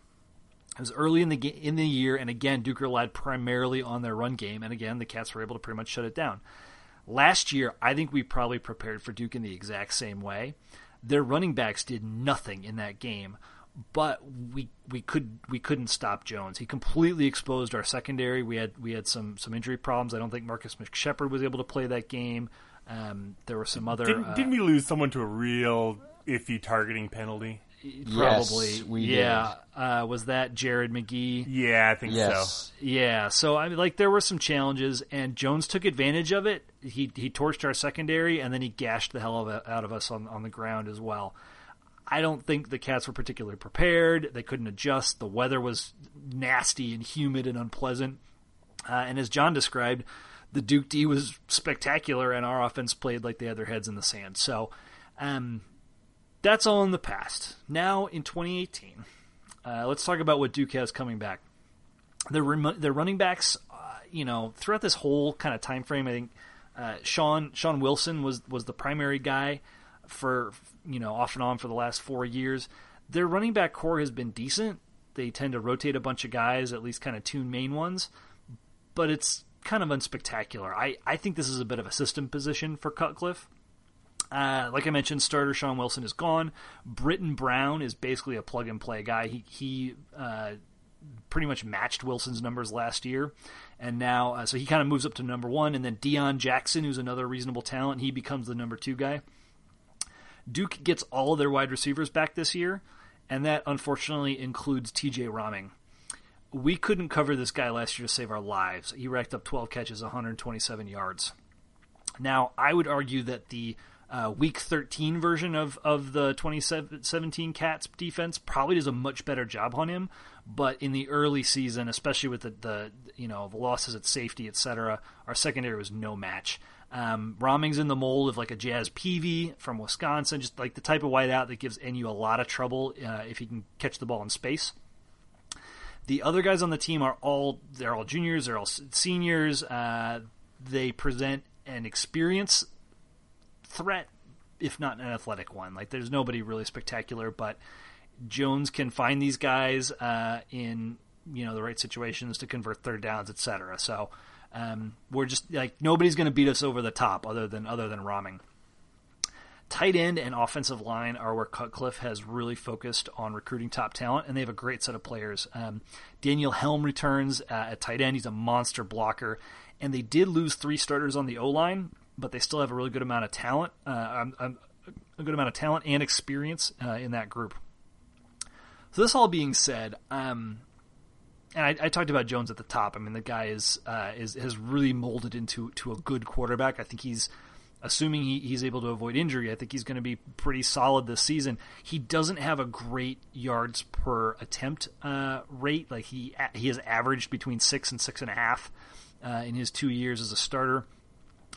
It 0.77 0.81
was 0.81 0.93
early 0.93 1.23
in 1.23 1.29
the 1.29 1.37
in 1.37 1.77
the 1.77 1.87
year, 1.87 2.17
and 2.17 2.31
again, 2.31 2.63
Duke 2.63 2.81
relied 2.81 3.13
primarily 3.13 3.83
on 3.83 4.03
their 4.03 4.15
run 4.15 4.37
game, 4.37 4.63
and 4.63 4.73
again, 4.73 4.99
the 4.99 5.05
Cats 5.05 5.35
were 5.35 5.43
able 5.43 5.57
to 5.57 5.61
pretty 5.61 5.77
much 5.77 5.89
shut 5.89 6.05
it 6.05 6.15
down. 6.15 6.41
Last 7.07 7.53
year, 7.53 7.75
I 7.83 7.95
think 7.95 8.13
we 8.13 8.23
probably 8.23 8.59
prepared 8.59 9.03
for 9.03 9.13
Duke 9.13 9.35
in 9.35 9.43
the 9.43 9.55
exact 9.55 9.95
same 9.95 10.21
way. 10.21 10.55
Their 11.03 11.23
running 11.23 11.55
backs 11.55 11.85
did 11.85 12.05
nothing 12.05 12.65
in 12.65 12.77
that 12.77 12.99
game, 12.99 13.39
but 13.93 14.21
we 14.53 14.69
we 14.89 15.01
could 15.01 15.39
we 15.49 15.59
couldn't 15.59 15.89
stop 15.89 16.25
Jones. 16.25 16.59
He 16.59 16.67
completely 16.67 17.27
exposed 17.27 17.75
our 17.75 17.85
secondary. 17.85 18.43
We 18.43 18.57
had 18.57 18.77
we 18.79 18.93
had 18.93 19.07
some 19.07 19.37
some 19.39 19.55
injury 19.55 19.77
problems. 19.77 20.15
I 20.15 20.19
don't 20.19 20.31
think 20.31 20.45
Marcus 20.45 20.77
McShepard 20.77 21.31
was 21.31 21.43
able 21.43 21.59
to 21.59 21.65
play 21.65 21.87
that 21.87 22.09
game. 22.09 22.51
Um, 22.89 23.37
there 23.47 23.59
were 23.59 23.67
some 23.67 23.89
other. 23.89 24.05
Didn't, 24.05 24.25
uh, 24.25 24.35
didn't 24.35 24.51
we 24.51 24.61
lose 24.61 24.87
someone 24.87 25.11
to 25.11 25.21
a 25.21 25.27
real 25.27 25.99
iffy 26.27 26.61
targeting 26.61 27.09
penalty? 27.09 27.61
Probably, 27.81 28.69
Yes, 28.71 28.83
we 28.83 29.03
yeah. 29.03 29.55
Uh, 29.77 30.05
was 30.09 30.25
that 30.25 30.53
Jared 30.53 30.93
McGee? 30.93 31.45
Yeah, 31.49 31.93
I 31.93 31.95
think 31.95 32.13
Yes. 32.13 32.73
Yeah. 32.81 33.29
So 33.29 33.57
I 33.57 33.69
mean, 33.69 33.79
like 33.79 33.97
there 33.97 34.11
were 34.11 34.21
some 34.21 34.41
challenges, 34.41 35.03
and 35.13 35.37
Jones 35.37 35.69
took 35.69 35.85
advantage 35.85 36.33
of 36.33 36.47
it. 36.47 36.69
He 36.83 37.13
he 37.15 37.31
torched 37.31 37.65
our 37.65 37.75
secondary, 37.75 38.41
and 38.41 38.53
then 38.53 38.63
he 38.63 38.69
gashed 38.69 39.13
the 39.13 39.21
hell 39.21 39.49
of 39.49 39.63
out 39.69 39.85
of 39.85 39.93
us 39.93 40.11
on 40.11 40.27
on 40.27 40.43
the 40.43 40.49
ground 40.49 40.89
as 40.89 41.01
well. 41.01 41.35
I 42.11 42.21
don't 42.23 42.45
think 42.45 42.71
the 42.71 42.79
Cats 42.79 43.07
were 43.07 43.13
particularly 43.13 43.57
prepared. 43.57 44.31
They 44.33 44.43
couldn't 44.43 44.67
adjust. 44.67 45.21
The 45.21 45.27
weather 45.27 45.61
was 45.61 45.93
nasty 46.33 46.95
and 46.95 47.03
humid 47.03 47.47
and 47.47 47.59
unpleasant. 47.59 48.19
Uh, 48.89 48.95
and 48.95 49.19
as 49.19 49.29
John 49.29 49.53
described, 49.53 50.05
the 50.53 50.63
Duke 50.63 50.89
D 50.89 51.05
was 51.05 51.39
spectacular, 51.49 52.33
and 52.33 52.47
our 52.47 52.65
offense 52.65 52.95
played 52.95 53.25
like 53.25 53.39
they 53.39 53.47
had 53.47 53.59
their 53.59 53.67
heads 53.67 53.89
in 53.89 53.95
the 53.95 54.03
sand. 54.03 54.39
So, 54.39 54.71
um, 55.21 55.61
that's 56.41 56.67
all 56.67 56.83
in 56.83 56.93
the 56.93 56.99
past. 56.99 57.57
Now 57.69 58.07
in 58.07 58.23
2018, 58.23 59.05
uh, 59.67 59.87
let's 59.87 60.05
talk 60.05 60.21
about 60.21 60.39
what 60.39 60.53
Duke 60.53 60.73
has 60.73 60.91
coming 60.91 61.19
back. 61.19 61.41
Their 62.31 62.43
rem- 62.43 62.77
their 62.79 62.93
running 62.93 63.19
backs, 63.19 63.57
uh, 63.71 63.99
you 64.11 64.25
know, 64.25 64.55
throughout 64.57 64.81
this 64.81 64.95
whole 64.95 65.35
kind 65.35 65.55
of 65.55 65.61
time 65.61 65.83
frame, 65.83 66.07
I 66.07 66.13
think 66.13 66.31
uh, 66.77 66.95
Sean 67.03 67.51
Shaun 67.53 67.81
Wilson 67.81 68.23
was 68.23 68.41
was 68.49 68.65
the 68.65 68.73
primary 68.73 69.19
guy 69.19 69.61
for 70.09 70.53
you 70.85 70.99
know 70.99 71.15
off 71.15 71.35
and 71.35 71.43
on 71.43 71.59
for 71.59 71.69
the 71.69 71.75
last 71.75 72.03
four 72.03 72.25
years. 72.25 72.69
Their 73.09 73.27
running 73.27 73.53
back 73.53 73.73
core 73.73 74.01
has 74.01 74.11
been 74.11 74.31
decent. 74.31 74.81
They 75.15 75.31
tend 75.31 75.53
to 75.53 75.61
rotate 75.61 75.97
a 75.97 76.01
bunch 76.01 76.25
of 76.25 76.31
guys, 76.31 76.73
at 76.73 76.83
least 76.83 77.01
kind 77.01 77.17
of 77.17 77.25
two 77.25 77.43
main 77.43 77.75
ones, 77.75 78.11
but 78.95 79.11
it's 79.11 79.45
kind 79.65 79.83
of 79.83 79.89
unspectacular. 79.89 80.73
I, 80.75 80.97
I 81.07 81.17
think 81.17 81.37
this 81.37 81.49
is 81.49 81.61
a 81.61 81.65
bit 81.65 81.79
of 81.79 81.87
a 81.87 81.93
system 81.93 82.29
position 82.29 82.77
for 82.77 82.91
Cutcliffe. 82.91 83.49
Uh, 84.31 84.71
like 84.73 84.87
I 84.87 84.91
mentioned, 84.91 85.23
starter 85.23 85.55
Shaun 85.55 85.79
Wilson 85.79 86.05
is 86.05 86.13
gone. 86.13 86.53
Brittain 86.87 87.35
Brown 87.35 87.83
is 87.83 87.95
basically 87.95 88.37
a 88.37 88.43
plug 88.43 88.69
and 88.69 88.81
play 88.81 89.03
guy. 89.03 89.27
He 89.27 89.45
he 89.49 89.95
uh, 90.17 90.53
pretty 91.31 91.47
much 91.47 91.65
matched 91.65 92.05
Wilson's 92.05 92.43
numbers 92.43 92.71
last 92.71 93.07
year, 93.07 93.33
and 93.81 93.99
now 93.99 94.35
uh, 94.35 94.47
so 94.47 94.59
he 94.59 94.67
kind 94.67 94.83
of 94.83 94.89
moves 94.89 95.07
up 95.07 95.15
to 95.15 95.23
number 95.23 95.49
one. 95.49 95.75
And 95.75 95.85
then 95.85 95.97
Deon 95.97 96.37
Jackson, 96.37 96.85
who's 96.85 96.99
another 96.99 97.27
reasonable 97.27 97.63
talent, 97.63 98.03
he 98.03 98.11
becomes 98.11 98.47
the 98.47 98.55
number 98.55 98.77
two 98.77 98.95
guy. 98.95 99.23
Duke 100.51 100.83
gets 100.83 101.03
all 101.05 101.33
of 101.33 101.39
their 101.39 101.51
wide 101.51 101.71
receivers 101.71 102.11
back 102.11 102.35
this 102.35 102.55
year, 102.55 102.83
and 103.29 103.45
that 103.45 103.63
unfortunately 103.67 104.39
includes 104.39 104.91
T.J. 104.91 105.25
Rahming. 105.25 105.71
We 106.53 106.77
couldn't 106.77 107.11
cover 107.11 107.37
this 107.37 107.51
guy 107.51 107.71
last 107.71 107.99
year 107.99 108.09
to 108.09 108.13
save 108.13 108.31
our 108.31 108.41
lives. 108.41 108.93
He 108.93 109.07
racked 109.09 109.35
up 109.35 109.45
12 109.45 109.69
catches, 109.69 110.03
127 110.03 110.87
yards. 110.87 111.33
Now, 112.19 112.53
I 112.57 112.73
would 112.73 112.89
argue 112.89 113.23
that 113.25 113.51
the 113.51 113.77
uh, 114.11 114.33
Week 114.37 114.59
13 114.59 115.21
version 115.21 115.55
of, 115.55 115.79
of 115.85 116.13
the 116.13 116.33
2017 116.35 117.53
Cats 117.53 117.89
defense 117.97 118.39
probably 118.39 118.77
does 118.77 118.87
a 118.87 118.93
much 118.93 119.25
better 119.25 119.45
job 119.45 119.75
on 119.75 119.89
him. 119.89 120.09
But 120.47 120.83
in 120.83 120.93
the 120.93 121.09
early 121.11 121.43
season, 121.43 121.89
especially 121.89 122.31
with 122.31 122.41
the, 122.41 122.55
the 122.59 122.93
you 123.17 123.29
know 123.29 123.49
the 123.49 123.59
losses 123.59 123.95
at 123.95 124.07
safety, 124.07 124.49
etc., 124.49 125.01
our 125.27 125.35
secondary 125.35 125.77
was 125.77 125.91
no 125.91 126.17
match. 126.17 126.59
Um, 126.91 127.37
Rahming's 127.39 127.79
in 127.79 127.89
the 127.89 127.97
mold 127.97 128.31
of 128.31 128.39
like 128.39 128.51
a 128.51 128.57
Jazz 128.57 128.89
Peavy 128.89 129.55
from 129.59 129.79
Wisconsin, 129.79 130.41
just 130.41 130.59
like 130.59 130.75
the 130.75 130.81
type 130.81 131.03
of 131.03 131.11
wideout 131.11 131.49
that 131.49 131.59
gives 131.59 131.79
NU 131.83 132.09
a 132.09 132.11
lot 132.11 132.41
of 132.41 132.47
trouble 132.47 132.95
uh, 133.05 133.25
if 133.29 133.39
he 133.39 133.47
can 133.47 133.65
catch 133.79 133.99
the 133.99 134.07
ball 134.07 134.23
in 134.23 134.31
space. 134.31 134.73
The 136.07 136.23
other 136.23 136.41
guys 136.41 136.63
on 136.63 136.71
the 136.71 136.79
team 136.79 137.03
are 137.03 137.19
all 137.21 137.61
they're 137.77 137.95
all 137.95 138.05
juniors, 138.05 138.47
they're 138.47 138.57
all 138.57 138.67
seniors. 138.67 139.63
Uh, 139.63 140.21
they 140.59 140.91
present 140.91 141.45
an 141.67 141.85
experience 141.85 142.65
threat, 143.65 144.09
if 144.59 144.81
not 144.81 144.99
an 144.99 145.07
athletic 145.07 145.55
one. 145.55 145.75
Like 145.75 145.91
there's 145.91 146.11
nobody 146.11 146.41
really 146.41 146.65
spectacular, 146.65 147.31
but 147.31 147.59
Jones 148.27 148.71
can 148.71 148.89
find 148.89 149.21
these 149.21 149.37
guys 149.37 149.93
uh, 149.93 150.41
in 150.51 150.97
you 151.31 151.45
know 151.45 151.55
the 151.55 151.63
right 151.63 151.79
situations 151.79 152.39
to 152.39 152.47
convert 152.47 152.83
third 152.83 153.03
downs, 153.03 153.29
etc. 153.29 153.79
So 153.79 154.09
um, 154.53 154.97
we're 155.11 155.27
just 155.27 155.53
like 155.53 155.81
nobody's 155.81 156.15
going 156.15 156.27
to 156.27 156.33
beat 156.33 156.49
us 156.49 156.63
over 156.63 156.83
the 156.83 156.91
top 156.91 157.27
other 157.27 157.47
than 157.47 157.67
other 157.67 157.89
than 157.89 158.01
Rahming. 158.01 158.41
Tight 159.69 159.97
end 159.97 160.19
and 160.19 160.35
offensive 160.35 160.81
line 160.81 161.15
are 161.17 161.35
where 161.35 161.45
Cutcliffe 161.45 161.99
has 161.99 162.25
really 162.25 162.55
focused 162.55 163.11
on 163.19 163.35
recruiting 163.35 163.69
top 163.69 163.93
talent, 163.93 164.27
and 164.27 164.35
they 164.35 164.41
have 164.41 164.49
a 164.49 164.55
great 164.55 164.83
set 164.83 164.95
of 164.95 165.03
players. 165.03 165.47
Um, 165.53 165.83
Daniel 166.23 166.53
Helm 166.53 166.83
returns 166.83 167.43
uh, 167.51 167.55
at 167.71 167.81
tight 167.81 168.01
end; 168.01 168.17
he's 168.17 168.25
a 168.25 168.31
monster 168.31 168.83
blocker, 168.83 169.39
and 169.79 169.93
they 169.93 170.01
did 170.01 170.29
lose 170.29 170.55
three 170.55 170.79
starters 170.79 171.17
on 171.17 171.27
the 171.27 171.37
O 171.37 171.51
line, 171.51 171.91
but 172.17 172.33
they 172.33 172.39
still 172.39 172.61
have 172.61 172.71
a 172.71 172.75
really 172.75 172.89
good 172.89 173.03
amount 173.03 173.27
of 173.27 173.31
talent, 173.31 173.75
uh, 173.87 174.21
um, 174.23 174.35
um, 174.39 174.59
a 175.19 175.23
good 175.23 175.35
amount 175.35 175.49
of 175.49 175.55
talent 175.55 175.85
and 175.87 176.03
experience 176.03 176.73
uh, 176.83 176.93
in 176.93 177.11
that 177.11 177.29
group. 177.29 177.55
So 178.93 179.03
this 179.03 179.15
all 179.15 179.29
being 179.29 179.53
said, 179.53 179.97
um, 180.11 180.61
and 181.55 181.65
I, 181.65 181.87
I, 181.87 181.89
talked 181.89 182.11
about 182.11 182.27
Jones 182.27 182.51
at 182.51 182.57
the 182.57 182.63
top. 182.63 182.97
I 182.97 182.99
mean, 182.99 183.13
the 183.15 183.21
guy 183.21 183.47
is 183.47 183.79
uh, 183.87 184.13
is 184.17 184.35
has 184.35 184.57
really 184.57 184.93
molded 184.93 185.35
into 185.35 185.71
to 185.73 185.93
a 185.93 185.97
good 185.97 186.25
quarterback. 186.25 186.79
I 186.79 186.83
think 186.83 187.01
he's 187.01 187.29
assuming 187.83 188.23
he, 188.23 188.41
he's 188.41 188.65
able 188.65 188.81
to 188.81 188.89
avoid 188.89 189.17
injury. 189.17 189.51
I 189.51 189.55
think 189.55 189.73
he's 189.73 189.85
going 189.85 189.97
to 189.97 190.03
be 190.03 190.17
pretty 190.17 190.63
solid 190.63 191.07
this 191.07 191.21
season. 191.21 191.59
He 191.83 191.99
doesn't 191.99 192.39
have 192.39 192.61
a 192.61 192.65
great 192.65 193.19
yards 193.33 193.83
per 193.83 194.37
attempt 194.41 194.89
uh, 195.03 195.41
rate. 195.49 195.91
Like 195.91 196.07
he 196.07 196.35
he 196.55 196.69
has 196.69 196.79
averaged 196.79 197.31
between 197.31 197.61
six 197.61 197.91
and 197.91 198.01
six 198.01 198.21
and 198.21 198.31
a 198.31 198.35
half 198.35 198.71
uh, 199.25 199.43
in 199.47 199.55
his 199.55 199.71
two 199.71 199.91
years 199.91 200.21
as 200.21 200.33
a 200.33 200.37
starter. 200.37 200.85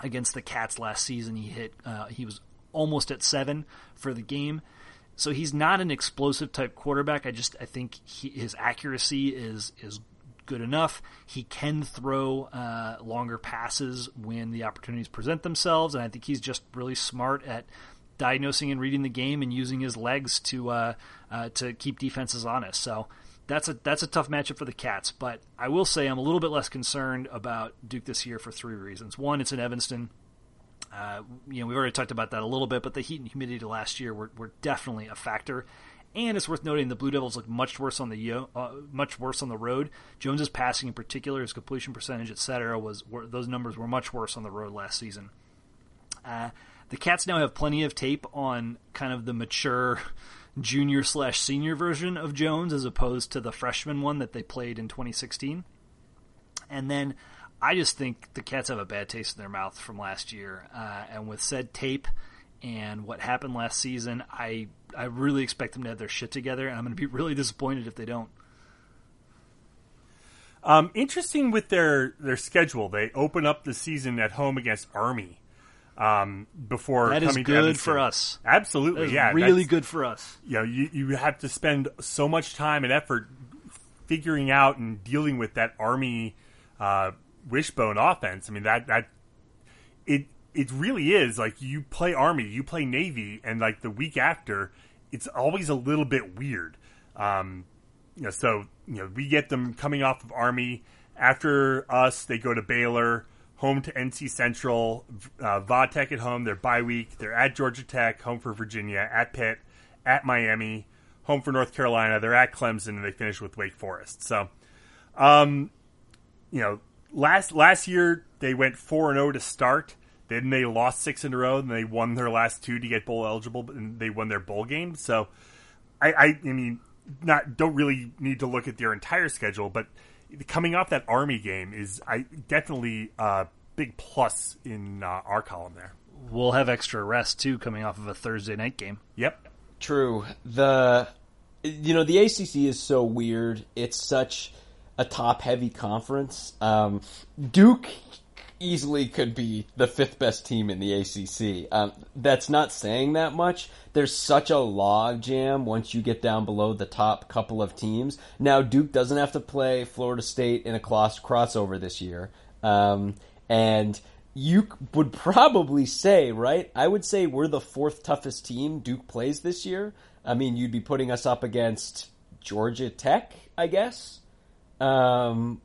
Against 0.04 0.34
the 0.34 0.42
Cats 0.42 0.80
last 0.80 1.06
season, 1.06 1.36
he 1.36 1.50
hit 1.50 1.74
uh, 1.86 2.06
he 2.06 2.26
was 2.26 2.40
almost 2.72 3.12
at 3.12 3.22
seven 3.22 3.66
for 3.94 4.14
the 4.14 4.22
game. 4.22 4.62
So 5.16 5.32
he's 5.32 5.54
not 5.54 5.82
an 5.82 5.92
explosive 5.92 6.52
type 6.52 6.76
quarterback. 6.76 7.26
I 7.26 7.32
just 7.32 7.56
I 7.62 7.66
think 7.66 8.00
he, 8.06 8.30
his 8.30 8.56
accuracy 8.58 9.30
is 9.30 9.72
is 9.82 10.00
good 10.46 10.62
enough. 10.62 11.02
He 11.26 11.44
can 11.44 11.84
throw 11.84 12.44
uh, 12.52 12.98
longer 13.02 13.38
passes 13.38 14.10
when 14.16 14.52
the 14.52 14.64
opportunities 14.64 15.08
present 15.08 15.44
themselves, 15.44 15.96
and 15.96 16.04
I 16.04 16.08
think 16.08 16.26
he's 16.26 16.42
just 16.42 16.64
really 16.74 16.96
smart 16.96 17.46
at 17.46 17.66
diagnosing 18.18 18.72
and 18.72 18.80
reading 18.80 19.02
the 19.02 19.10
game 19.10 19.42
and 19.42 19.54
using 19.54 19.80
his 19.80 19.98
legs 19.98 20.40
to 20.40 20.70
uh, 20.70 20.94
uh, 21.32 21.50
to 21.56 21.74
keep 21.74 22.00
defenses 22.00 22.46
honest. 22.46 22.82
So 22.82 23.08
that's 23.48 23.68
a 23.68 23.74
that's 23.74 24.04
a 24.04 24.08
tough 24.08 24.30
matchup 24.30 24.58
for 24.58 24.66
the 24.66 24.74
Cats. 24.74 25.12
But 25.12 25.42
I 25.58 25.70
will 25.70 25.86
say 25.86 26.08
I'm 26.08 26.18
a 26.18 26.22
little 26.22 26.40
bit 26.40 26.52
less 26.52 26.70
concerned 26.70 27.28
about 27.32 27.74
Duke 27.88 28.06
this 28.06 28.26
year 28.26 28.40
for 28.40 28.52
three 28.52 28.76
reasons. 28.76 29.18
One, 29.18 29.42
it's 29.42 29.52
in 29.52 29.60
Evanston. 29.60 30.10
Uh, 30.94 31.22
you 31.50 31.62
know, 31.62 31.68
we've 31.68 31.78
already 31.78 31.92
talked 31.92 32.12
about 32.12 32.32
that 32.32 32.42
a 32.42 32.46
little 32.46 32.68
bit, 32.68 32.84
but 32.84 32.94
the 32.94 33.02
heat 33.02 33.22
and 33.22 33.30
humidity 33.30 33.66
last 33.66 34.00
year 34.00 34.14
were, 34.14 34.32
were 34.38 34.52
definitely 34.62 35.08
a 35.08 35.16
factor. 35.16 35.66
And 36.14 36.36
it's 36.36 36.50
worth 36.50 36.66
noting 36.66 36.90
the 36.90 36.96
Blue 36.96 37.12
Devils 37.12 37.38
look 37.38 37.48
much 37.48 37.80
worse 37.80 38.02
on 38.02 38.10
the 38.10 38.34
uh, 38.54 38.72
much 38.92 39.18
worse 39.18 39.42
on 39.42 39.48
the 39.48 39.58
road. 39.58 39.90
Jones's 40.20 40.50
passing, 40.50 40.88
in 40.88 40.94
particular, 40.94 41.42
his 41.42 41.54
completion 41.54 41.94
percentage, 41.94 42.30
etc., 42.30 42.78
was 42.78 43.08
were, 43.08 43.26
those 43.26 43.48
numbers 43.48 43.78
were 43.78 43.88
much 43.88 44.12
worse 44.12 44.36
on 44.36 44.44
the 44.44 44.52
road 44.52 44.74
last 44.74 45.00
season. 45.00 45.30
Uh, 46.26 46.50
the 46.90 46.98
Cats 46.98 47.26
now 47.26 47.40
have 47.40 47.54
plenty 47.54 47.84
of 47.84 47.96
tape 47.96 48.28
on 48.34 48.78
kind 48.92 49.14
of 49.14 49.24
the 49.24 49.34
mature 49.34 50.02
junior 50.60 51.04
slash 51.04 51.40
senior 51.40 51.78
version 51.78 52.18
of 52.18 52.34
Jones, 52.34 52.74
as 52.74 52.84
opposed 52.84 53.32
to 53.32 53.40
the 53.40 53.54
freshman 53.54 54.02
one 54.02 54.20
that 54.20 54.34
they 54.34 54.44
played 54.44 54.78
in 54.78 54.90
2016. 54.90 55.64
And 56.70 56.92
then 56.92 57.16
I 57.62 57.76
just 57.76 57.98
think 57.98 58.34
the 58.34 58.42
Cats 58.42 58.70
have 58.70 58.80
a 58.80 58.86
bad 58.86 59.08
taste 59.10 59.38
in 59.38 59.42
their 59.42 59.50
mouth 59.50 59.78
from 59.80 60.00
last 60.00 60.34
year, 60.34 60.68
uh, 60.74 61.04
and 61.12 61.28
with 61.28 61.42
said 61.42 61.74
tape 61.74 62.08
and 62.64 63.06
what 63.06 63.20
happened 63.20 63.54
last 63.54 63.80
season, 63.80 64.24
I 64.32 64.68
I 64.96 65.06
really 65.06 65.44
expect 65.44 65.74
them 65.74 65.84
to 65.84 65.90
have 65.90 65.98
their 65.98 66.10
shit 66.10 66.32
together, 66.32 66.68
and 66.68 66.78
I'm 66.78 66.84
going 66.84 66.96
to 66.96 67.00
be 67.00 67.06
really 67.12 67.36
disappointed 67.36 67.88
if 67.88 67.96
they 67.96 68.06
don't. 68.06 68.30
Um, 70.64 70.92
interesting 70.94 71.52
with 71.52 71.70
their 71.70 72.14
their 72.20 72.38
schedule, 72.38 72.90
they 72.90 73.12
open 73.16 73.46
up 73.46 73.64
the 73.64 73.74
season 73.74 74.20
at 74.20 74.32
home 74.32 74.58
against 74.58 74.88
Army. 74.94 75.40
Um, 75.98 76.48
before 76.68 77.10
that 77.10 77.22
is 77.22 77.38
good 77.38 77.80
for 77.80 78.00
us. 78.00 78.40
Absolutely, 78.46 79.14
yeah, 79.14 79.32
really 79.34 79.66
good 79.66 79.86
for 79.86 80.06
us. 80.06 80.38
You 80.46 80.60
know, 80.60 80.64
you 80.64 80.90
you 80.92 81.08
have 81.10 81.40
to 81.40 81.50
spend 81.50 81.90
so 82.00 82.28
much 82.28 82.56
time 82.56 82.84
and 82.84 82.94
effort 82.94 83.28
figuring 84.06 84.52
out 84.52 84.78
and 84.78 85.04
dealing 85.04 85.38
with 85.38 85.56
that 85.56 85.74
Army 85.80 86.36
uh, 86.80 87.12
wishbone 87.50 87.98
offense. 87.98 88.50
I 88.50 88.54
mean 88.54 88.64
that 88.64 88.88
that 88.88 89.10
it 90.06 90.28
it 90.54 90.72
really 90.72 91.14
is 91.14 91.38
like 91.38 91.62
you 91.62 91.82
play 91.82 92.14
Army, 92.14 92.48
you 92.48 92.64
play 92.64 92.86
Navy, 92.86 93.42
and 93.44 93.60
like 93.60 93.82
the 93.82 93.90
week 93.90 94.18
after, 94.18 94.72
it's 95.12 95.28
always 95.28 95.70
a 95.70 95.76
little 95.76 96.06
bit 96.06 96.36
weird. 96.38 96.78
Um, 97.16 97.66
you 98.16 98.24
know, 98.24 98.30
so 98.30 98.66
you 98.88 98.96
know 98.96 99.10
we 99.14 99.28
get 99.28 99.50
them 99.50 99.74
coming 99.74 100.04
off 100.04 100.24
of 100.24 100.32
Army. 100.32 100.84
After 101.18 101.92
us, 101.92 102.26
they 102.26 102.38
go 102.38 102.54
to 102.54 102.62
Baylor, 102.62 103.26
home 103.58 103.82
to 103.84 103.92
NC 103.92 104.30
Central, 104.30 105.06
uh, 105.42 105.62
at 105.70 106.20
home. 106.20 106.44
Their 106.44 106.56
bye 106.56 106.82
week. 106.82 107.18
They're 107.18 107.34
at 107.34 107.56
Georgia 107.56 107.84
Tech, 107.84 108.22
home 108.22 108.40
for 108.40 108.54
Virginia, 108.54 109.10
at 109.12 109.34
Pitt, 109.34 109.60
at 110.06 110.26
Miami, 110.26 110.88
home 111.24 111.42
for 111.42 111.52
North 111.52 111.74
Carolina. 111.74 112.20
They're 112.20 112.34
at 112.34 112.52
Clemson, 112.52 112.90
and 112.90 113.04
they 113.04 113.12
finish 113.12 113.40
with 113.40 113.58
Wake 113.58 113.74
Forest. 113.74 114.24
So, 114.24 114.50
um, 115.16 115.70
you 116.50 116.62
know, 116.62 116.80
last 117.14 117.52
last 117.52 117.88
year 117.88 118.26
they 118.40 118.54
went 118.54 118.78
four 118.78 119.10
and 119.10 119.18
zero 119.18 119.28
oh 119.28 119.32
to 119.32 119.40
start. 119.40 119.96
Then 120.28 120.50
they 120.50 120.64
lost 120.64 121.02
six 121.02 121.26
in 121.26 121.34
a 121.34 121.38
row, 121.38 121.58
and 121.58 121.70
they 121.70 121.84
won 121.84 122.16
their 122.16 122.30
last 122.30 122.64
two 122.64 122.80
to 122.80 122.88
get 122.88 123.06
bowl 123.06 123.26
eligible, 123.26 123.70
and 123.70 124.00
they 124.00 124.10
won 124.10 124.30
their 124.30 124.40
bowl 124.40 124.64
game. 124.64 124.96
So, 124.96 125.28
I, 126.02 126.14
I, 126.14 126.26
I 126.42 126.54
mean, 126.54 126.80
not 127.22 127.58
don't 127.58 127.76
really 127.76 128.12
need 128.20 128.40
to 128.40 128.48
look 128.48 128.68
at 128.68 128.78
their 128.78 128.94
entire 128.94 129.28
schedule, 129.28 129.70
but 129.70 129.88
coming 130.48 130.76
off 130.76 130.90
that 130.90 131.04
Army 131.08 131.40
game 131.40 131.74
is 131.74 132.02
I 132.08 132.26
definitely 132.48 133.12
a 133.20 133.48
big 133.76 133.98
plus 133.98 134.58
in 134.64 135.04
uh, 135.04 135.22
our 135.26 135.42
column 135.42 135.74
there. 135.76 135.94
We'll 136.30 136.54
have 136.54 136.70
extra 136.70 137.04
rest 137.04 137.40
too, 137.40 137.58
coming 137.58 137.84
off 137.84 137.98
of 137.98 138.08
a 138.08 138.14
Thursday 138.14 138.56
night 138.56 138.78
game. 138.78 139.00
Yep, 139.16 139.48
true. 139.80 140.26
The 140.46 141.08
you 141.64 141.94
know 141.94 142.04
the 142.04 142.20
ACC 142.20 142.56
is 142.68 142.80
so 142.80 143.04
weird. 143.04 143.66
It's 143.76 144.02
such 144.02 144.54
a 145.02 145.06
top 145.06 145.42
heavy 145.42 145.70
conference. 145.70 146.54
Um, 146.62 147.02
Duke 147.52 147.88
easily 148.60 149.08
could 149.08 149.34
be 149.34 149.66
the 149.76 149.88
fifth 149.88 150.20
best 150.20 150.46
team 150.46 150.70
in 150.70 150.80
the 150.80 150.94
ACC. 150.94 151.68
Um, 151.72 151.92
that's 152.16 152.50
not 152.50 152.72
saying 152.72 153.14
that 153.14 153.34
much. 153.34 153.72
There's 153.94 154.16
such 154.16 154.52
a 154.52 154.60
log 154.60 155.22
jam 155.22 155.66
once 155.66 155.96
you 155.96 156.04
get 156.04 156.22
down 156.22 156.46
below 156.46 156.74
the 156.74 156.86
top 156.86 157.28
couple 157.28 157.64
of 157.64 157.76
teams. 157.76 158.20
Now 158.38 158.62
Duke 158.62 158.92
doesn't 158.92 159.18
have 159.18 159.32
to 159.32 159.40
play 159.40 159.86
Florida 159.86 160.22
State 160.22 160.68
in 160.68 160.76
a 160.76 160.80
cross 160.80 161.20
crossover 161.20 161.80
this 161.80 162.00
year, 162.00 162.30
um, 162.62 163.16
and 163.50 164.00
you 164.36 164.68
would 164.94 165.12
probably 165.12 165.88
say, 165.88 166.32
right? 166.32 166.70
I 166.76 166.88
would 166.88 167.04
say 167.04 167.26
we're 167.26 167.48
the 167.48 167.60
fourth 167.60 168.04
toughest 168.04 168.46
team 168.46 168.80
Duke 168.80 169.08
plays 169.08 169.40
this 169.40 169.66
year. 169.66 169.96
I 170.24 170.36
mean, 170.36 170.56
you'd 170.56 170.72
be 170.72 170.80
putting 170.80 171.10
us 171.10 171.26
up 171.26 171.44
against 171.44 172.08
Georgia 172.40 172.92
Tech, 172.92 173.34
I 173.58 173.66
guess. 173.66 174.21
Um, 174.82 175.62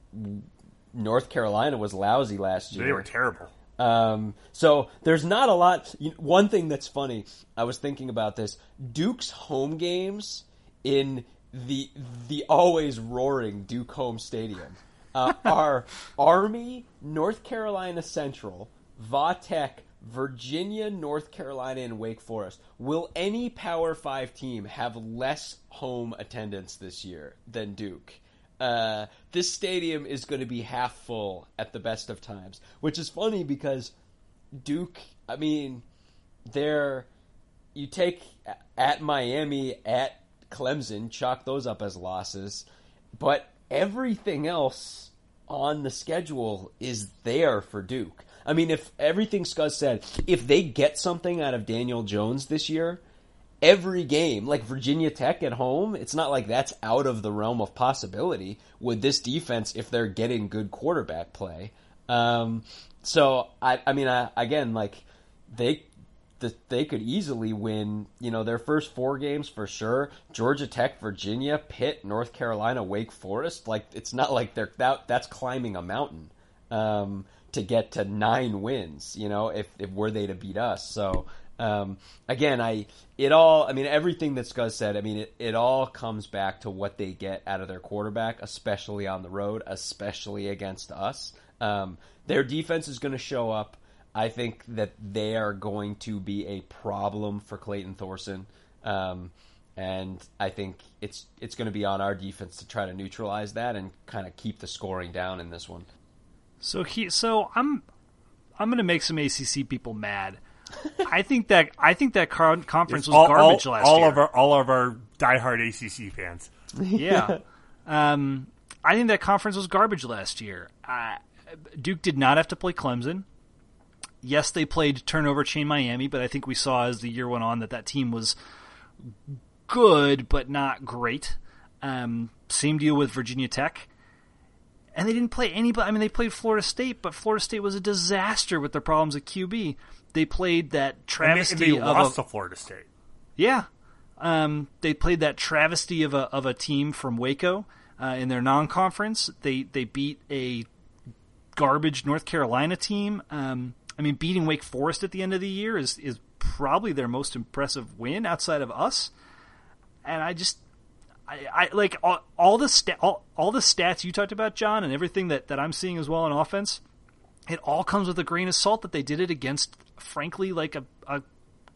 North 0.93 1.29
Carolina 1.29 1.79
was 1.79 1.95
lousy 1.95 2.37
last 2.39 2.73
year. 2.75 2.85
They 2.85 2.93
were 2.93 3.03
terrible. 3.03 3.49
Um, 3.79 4.35
so 4.53 4.89
there's 5.03 5.25
not 5.25 5.49
a 5.49 5.53
lot. 5.53 5.95
One 6.17 6.49
thing 6.49 6.69
that's 6.69 6.89
funny, 6.89 7.25
I 7.57 7.65
was 7.65 7.79
thinking 7.79 8.09
about 8.09 8.37
this. 8.37 8.57
Duke's 8.93 9.31
home 9.31 9.77
games 9.77 10.45
in 10.85 11.25
the 11.53 11.91
the 12.29 12.45
always 12.49 12.99
roaring 12.99 13.65
Duke 13.65 13.93
home 13.93 14.19
stadium 14.19 14.77
uh, 15.15 15.33
are 15.45 15.87
Army, 16.19 16.87
North 17.01 17.43
Carolina 17.43 18.03
Central, 18.03 18.69
Vatech, 19.03 19.79
Virginia, 20.03 20.91
North 20.91 21.31
Carolina, 21.31 21.81
and 21.81 21.99
Wake 21.99 22.21
Forest. 22.21 22.61
Will 22.79 23.11
any 23.17 23.51
Power 23.51 23.95
Five 23.95 24.35
team 24.35 24.65
have 24.65 24.97
less 24.97 25.57
home 25.69 26.15
attendance 26.19 26.77
this 26.77 27.05
year 27.05 27.35
than 27.47 27.75
Duke? 27.75 28.13
Uh, 28.61 29.07
this 29.33 29.53
stadium 29.53 30.07
is 30.07 30.25
going 30.25 30.41
to 30.41 30.47
be 30.47 30.63
half 30.63 30.95
full 31.05 31.49
at 31.59 31.73
the 31.73 31.81
best 31.81 32.11
of 32.11 32.21
times, 32.21 32.61
which 32.81 32.99
is 32.99 33.09
funny 33.09 33.45
because 33.45 33.93
Duke, 34.65 34.99
I 35.29 35.37
mean, 35.37 35.83
they're 36.53 37.07
you 37.75 37.87
take 37.87 38.23
at 38.79 39.03
Miami, 39.03 39.77
at 39.85 40.23
Clemson, 40.51 41.11
chalk 41.11 41.45
those 41.45 41.67
up 41.67 41.83
as 41.83 41.97
losses, 41.97 42.65
but 43.19 43.53
everything 43.71 44.47
else 44.47 45.11
on 45.49 45.83
the 45.83 45.91
schedule 45.91 46.73
is 46.81 47.09
there 47.25 47.61
for 47.61 47.83
Duke. 47.83 48.25
I 48.47 48.53
mean, 48.53 48.71
if 48.71 48.91
everything 48.99 49.45
Scuzz 49.45 49.73
said, 49.73 50.05
if 50.27 50.47
they 50.47 50.63
get 50.63 50.99
something 50.99 51.41
out 51.43 51.53
of 51.53 51.67
Daniel 51.67 52.03
Jones 52.05 52.47
this 52.47 52.71
year, 52.71 53.01
every 53.63 54.05
game, 54.05 54.47
like 54.47 54.63
Virginia 54.65 55.11
Tech 55.11 55.43
at 55.43 55.53
home, 55.53 55.97
it's 55.97 56.15
not 56.15 56.31
like 56.31 56.47
that's 56.47 56.73
out 56.83 57.07
of 57.07 57.23
the 57.23 57.33
realm 57.33 57.61
of 57.61 57.75
possibility 57.75 58.59
with 58.81 59.03
this 59.03 59.21
defense 59.21 59.75
if 59.75 59.91
they're 59.91 60.07
getting 60.07 60.49
good 60.49 60.71
quarterback 60.71 61.33
play. 61.33 61.73
Um, 62.09 62.63
so 63.03 63.49
I, 63.61 63.81
I 63.87 63.93
mean, 63.93 64.09
I, 64.09 64.31
again, 64.37 64.75
like 64.75 65.03
they, 65.55 65.85
the, 66.39 66.55
they 66.69 66.85
could 66.85 67.03
easily 67.03 67.53
win, 67.53 68.07
you 68.21 68.31
know, 68.31 68.45
their 68.45 68.59
first 68.59 68.95
four 68.95 69.17
games 69.19 69.49
for 69.49 69.67
sure. 69.67 70.11
Georgia 70.33 70.67
Tech, 70.67 71.01
Virginia, 71.01 71.59
Pitt, 71.59 72.05
North 72.05 72.33
Carolina, 72.33 72.83
Wake 72.83 73.11
Forest. 73.11 73.67
Like 73.67 73.87
it's 73.95 74.13
not 74.13 74.33
like 74.33 74.55
they're 74.55 74.71
that 74.77 75.09
that's 75.09 75.27
climbing 75.27 75.77
a 75.77 75.83
mountain 75.83 76.31
um, 76.71 77.25
to 77.53 77.63
get 77.63 77.93
to 77.93 78.05
nine 78.05 78.61
wins. 78.61 79.17
You 79.17 79.31
know, 79.31 79.49
if 79.49 79.67
if 79.79 79.91
were 79.91 80.11
they 80.11 80.27
to 80.27 80.35
beat 80.35 80.59
us, 80.59 80.89
so. 80.89 81.27
Um, 81.59 81.97
again, 82.29 82.61
I 82.61 82.87
it 83.17 83.33
all. 83.33 83.67
I 83.67 83.73
mean, 83.73 83.87
everything 83.87 84.35
that 84.35 84.47
Scuzz 84.47 84.73
said. 84.73 84.97
I 84.97 85.01
mean, 85.01 85.19
it, 85.19 85.35
it 85.39 85.55
all 85.55 85.87
comes 85.87 86.27
back 86.27 86.63
to 86.63 86.71
what 86.71 86.99
they 86.99 87.13
get 87.13 87.43
out 87.47 87.61
of 87.61 87.69
their 87.69 87.81
quarterback, 87.81 88.43
especially 88.43 89.07
on 89.07 89.23
the 89.23 89.29
road, 89.29 89.63
especially 89.67 90.49
against 90.49 90.93
us. 90.93 91.33
Um, 91.61 91.99
their 92.27 92.45
defense 92.45 92.89
is 92.89 92.99
going 92.99 93.13
to 93.13 93.19
show 93.19 93.51
up. 93.51 93.77
I 94.15 94.29
think 94.29 94.65
that 94.69 94.93
they 95.01 95.37
are 95.37 95.53
going 95.53 95.97
to 95.97 96.21
be 96.21 96.47
a 96.47 96.61
problem 96.63 97.41
for 97.41 97.59
Clayton 97.59 97.95
Thorson, 97.95 98.47
um, 98.83 99.31
and 99.77 100.23
I 100.41 100.51
think 100.51 100.77
it's 101.01 101.27
it's 101.41 101.55
going 101.55 101.67
to 101.67 101.73
be 101.73 101.85
on 101.85 102.01
our 102.01 102.15
defense 102.15 102.57
to 102.59 102.69
try 102.69 102.87
to 102.87 102.95
neutralize 102.95 103.55
that 103.55 103.77
and 103.77 103.91
kind 104.07 104.27
of 104.27 104.37
keep 104.37 104.59
the 104.59 104.67
scoring 104.67 105.13
down 105.13 105.41
in 105.41 105.51
this 105.51 105.69
one. 105.69 105.85
So 106.61 106.83
he, 106.83 107.11
so 107.11 107.51
I'm, 107.55 107.83
I'm 108.59 108.69
going 108.69 108.79
to 108.79 108.85
make 108.85 109.03
some 109.03 109.19
ACC 109.19 109.69
people 109.69 109.95
mad. 109.95 110.39
I 111.11 111.23
think 111.23 111.49
that 111.49 111.71
I 111.79 111.95
think 111.95 112.15
that 112.15 112.31
con- 112.31 112.63
conference 112.63 113.07
was 113.07 113.15
all, 113.15 113.29
garbage 113.29 113.67
all, 113.67 113.73
last 113.73 113.87
all 113.87 113.99
year. 114.01 114.09
of 114.09 114.19
our 114.19 114.37
all 114.37 114.61
of 114.61 114.69
our 114.69 114.97
diehard 115.19 115.61
ACC 115.69 116.13
fans. 116.13 116.51
yeah, 116.81 117.39
um, 117.87 118.49
I 118.85 118.95
think 118.95 119.09
that 119.09 119.21
conference 119.21 119.57
was 119.57 119.67
garbage 119.67 120.05
last 120.05 120.41
year. 120.41 120.69
Uh, 120.87 121.17
Duke 121.81 122.03
did 122.03 122.19
not 122.19 122.37
have 122.37 122.49
to 122.49 122.57
play 122.57 122.73
Clemson. 122.73 123.25
Yes, 124.23 124.51
they 124.51 124.65
played 124.65 125.07
turnover 125.07 125.45
chain 125.45 125.69
Miami, 125.69 126.09
but 126.09 126.21
I 126.21 126.27
think 126.27 126.47
we 126.47 126.55
saw 126.55 126.87
as 126.87 127.01
the 127.01 127.09
year 127.09 127.29
went 127.29 127.45
on 127.45 127.61
that 127.61 127.71
that 127.71 127.87
team 127.87 128.11
was 128.11 128.35
good 129.67 130.29
but 130.29 130.49
not 130.49 130.85
great. 130.85 131.37
Um, 131.83 132.31
same 132.49 132.79
deal 132.79 132.95
with 132.95 133.11
Virginia 133.11 133.49
Tech. 133.49 133.89
And 134.95 135.07
they 135.07 135.13
didn't 135.13 135.29
play 135.29 135.51
anybody. 135.51 135.87
I 135.87 135.91
mean, 135.91 136.01
they 136.01 136.09
played 136.09 136.33
Florida 136.33 136.63
State, 136.63 137.03
but 137.03 137.15
Florida 137.15 137.45
State 137.45 137.61
was 137.61 137.75
a 137.75 137.81
disaster 137.81 138.59
with 138.59 138.73
their 138.73 138.81
problems 138.81 139.15
at 139.15 139.27
QB. 139.27 139.77
They 140.17 140.25
played 140.25 140.71
that 140.71 140.95
And 140.95 141.03
they, 141.03 141.07
travesty 141.07 141.71
they 141.73 141.79
of 141.79 141.85
lost 141.85 142.19
a, 142.19 142.23
to 142.23 142.29
Florida 142.29 142.57
State. 142.57 142.87
yeah. 143.37 143.65
Um, 144.19 144.69
they 144.81 144.95
played 144.95 145.21
that 145.21 145.37
travesty 145.37 146.03
of 146.03 146.15
a 146.15 146.23
of 146.33 146.47
a 146.47 146.55
team 146.55 146.93
from 146.93 147.19
Waco 147.19 147.67
uh, 148.01 148.17
in 148.19 148.29
their 148.29 148.41
non-conference. 148.41 149.29
They 149.43 149.65
they 149.65 149.85
beat 149.85 150.21
a 150.31 150.65
garbage 151.55 152.07
North 152.07 152.25
Carolina 152.25 152.77
team. 152.77 153.23
Um, 153.31 153.75
I 153.99 154.03
mean, 154.03 154.15
beating 154.15 154.47
Wake 154.47 154.63
Forest 154.63 155.05
at 155.05 155.11
the 155.11 155.23
end 155.23 155.35
of 155.35 155.43
the 155.43 155.49
year 155.49 155.77
is 155.77 155.99
is 155.99 156.19
probably 156.39 156.93
their 156.93 157.09
most 157.09 157.37
impressive 157.37 157.99
win 157.99 158.25
outside 158.25 158.63
of 158.63 158.71
us. 158.71 159.11
And 160.03 160.23
I 160.23 160.33
just. 160.33 160.59
I, 161.29 161.47
I 161.53 161.69
like 161.73 161.97
all, 162.05 162.25
all 162.39 162.57
the 162.57 162.69
sta- 162.69 162.97
all, 163.01 163.25
all 163.37 163.51
the 163.51 163.59
stats 163.59 164.05
you 164.05 164.13
talked 164.13 164.31
about, 164.31 164.55
John, 164.55 164.85
and 164.85 164.93
everything 164.93 165.27
that, 165.29 165.49
that 165.49 165.59
I'm 165.59 165.73
seeing 165.73 165.99
as 165.99 166.09
well 166.09 166.21
on 166.21 166.31
offense. 166.31 166.81
It 167.49 167.61
all 167.63 167.85
comes 167.85 168.09
with 168.09 168.19
a 168.19 168.25
grain 168.25 168.49
of 168.49 168.55
salt 168.55 168.83
that 168.83 168.93
they 168.93 169.03
did 169.03 169.21
it 169.21 169.31
against, 169.31 169.77
frankly, 169.99 170.53
like 170.53 170.75
a, 170.75 170.85
a 171.07 171.23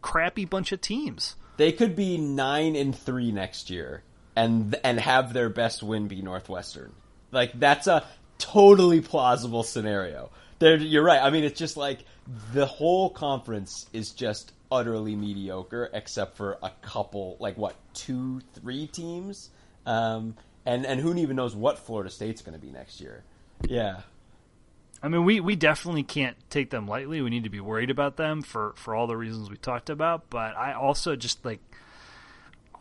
crappy 0.02 0.44
bunch 0.44 0.72
of 0.72 0.80
teams. 0.80 1.36
They 1.56 1.72
could 1.72 1.94
be 1.94 2.16
nine 2.16 2.74
and 2.74 2.96
three 2.96 3.32
next 3.32 3.70
year, 3.70 4.02
and 4.34 4.74
and 4.82 4.98
have 4.98 5.32
their 5.32 5.48
best 5.48 5.82
win 5.82 6.08
be 6.08 6.22
Northwestern. 6.22 6.92
Like 7.30 7.58
that's 7.58 7.86
a 7.86 8.04
totally 8.38 9.00
plausible 9.00 9.62
scenario. 9.62 10.30
They're, 10.58 10.76
you're 10.76 11.04
right. 11.04 11.22
I 11.22 11.30
mean, 11.30 11.44
it's 11.44 11.58
just 11.58 11.76
like 11.76 12.04
the 12.52 12.66
whole 12.66 13.10
conference 13.10 13.86
is 13.92 14.10
just 14.10 14.52
utterly 14.70 15.16
mediocre, 15.16 15.90
except 15.92 16.36
for 16.36 16.58
a 16.62 16.70
couple, 16.82 17.36
like 17.40 17.56
what, 17.56 17.76
two, 17.94 18.40
three 18.54 18.86
teams, 18.86 19.50
um, 19.86 20.36
and 20.66 20.84
and 20.84 21.00
who 21.00 21.14
even 21.16 21.36
knows 21.36 21.54
what 21.54 21.78
Florida 21.78 22.10
State's 22.10 22.42
going 22.42 22.58
to 22.58 22.64
be 22.64 22.70
next 22.72 23.00
year. 23.00 23.24
Yeah. 23.62 24.00
I 25.02 25.08
mean, 25.08 25.24
we, 25.24 25.40
we 25.40 25.56
definitely 25.56 26.02
can't 26.02 26.36
take 26.50 26.70
them 26.70 26.86
lightly. 26.86 27.22
We 27.22 27.30
need 27.30 27.44
to 27.44 27.50
be 27.50 27.60
worried 27.60 27.90
about 27.90 28.16
them 28.16 28.42
for, 28.42 28.74
for 28.76 28.94
all 28.94 29.06
the 29.06 29.16
reasons 29.16 29.48
we 29.48 29.56
talked 29.56 29.88
about. 29.88 30.28
But 30.28 30.56
I 30.56 30.74
also 30.74 31.16
just 31.16 31.42
like, 31.44 31.60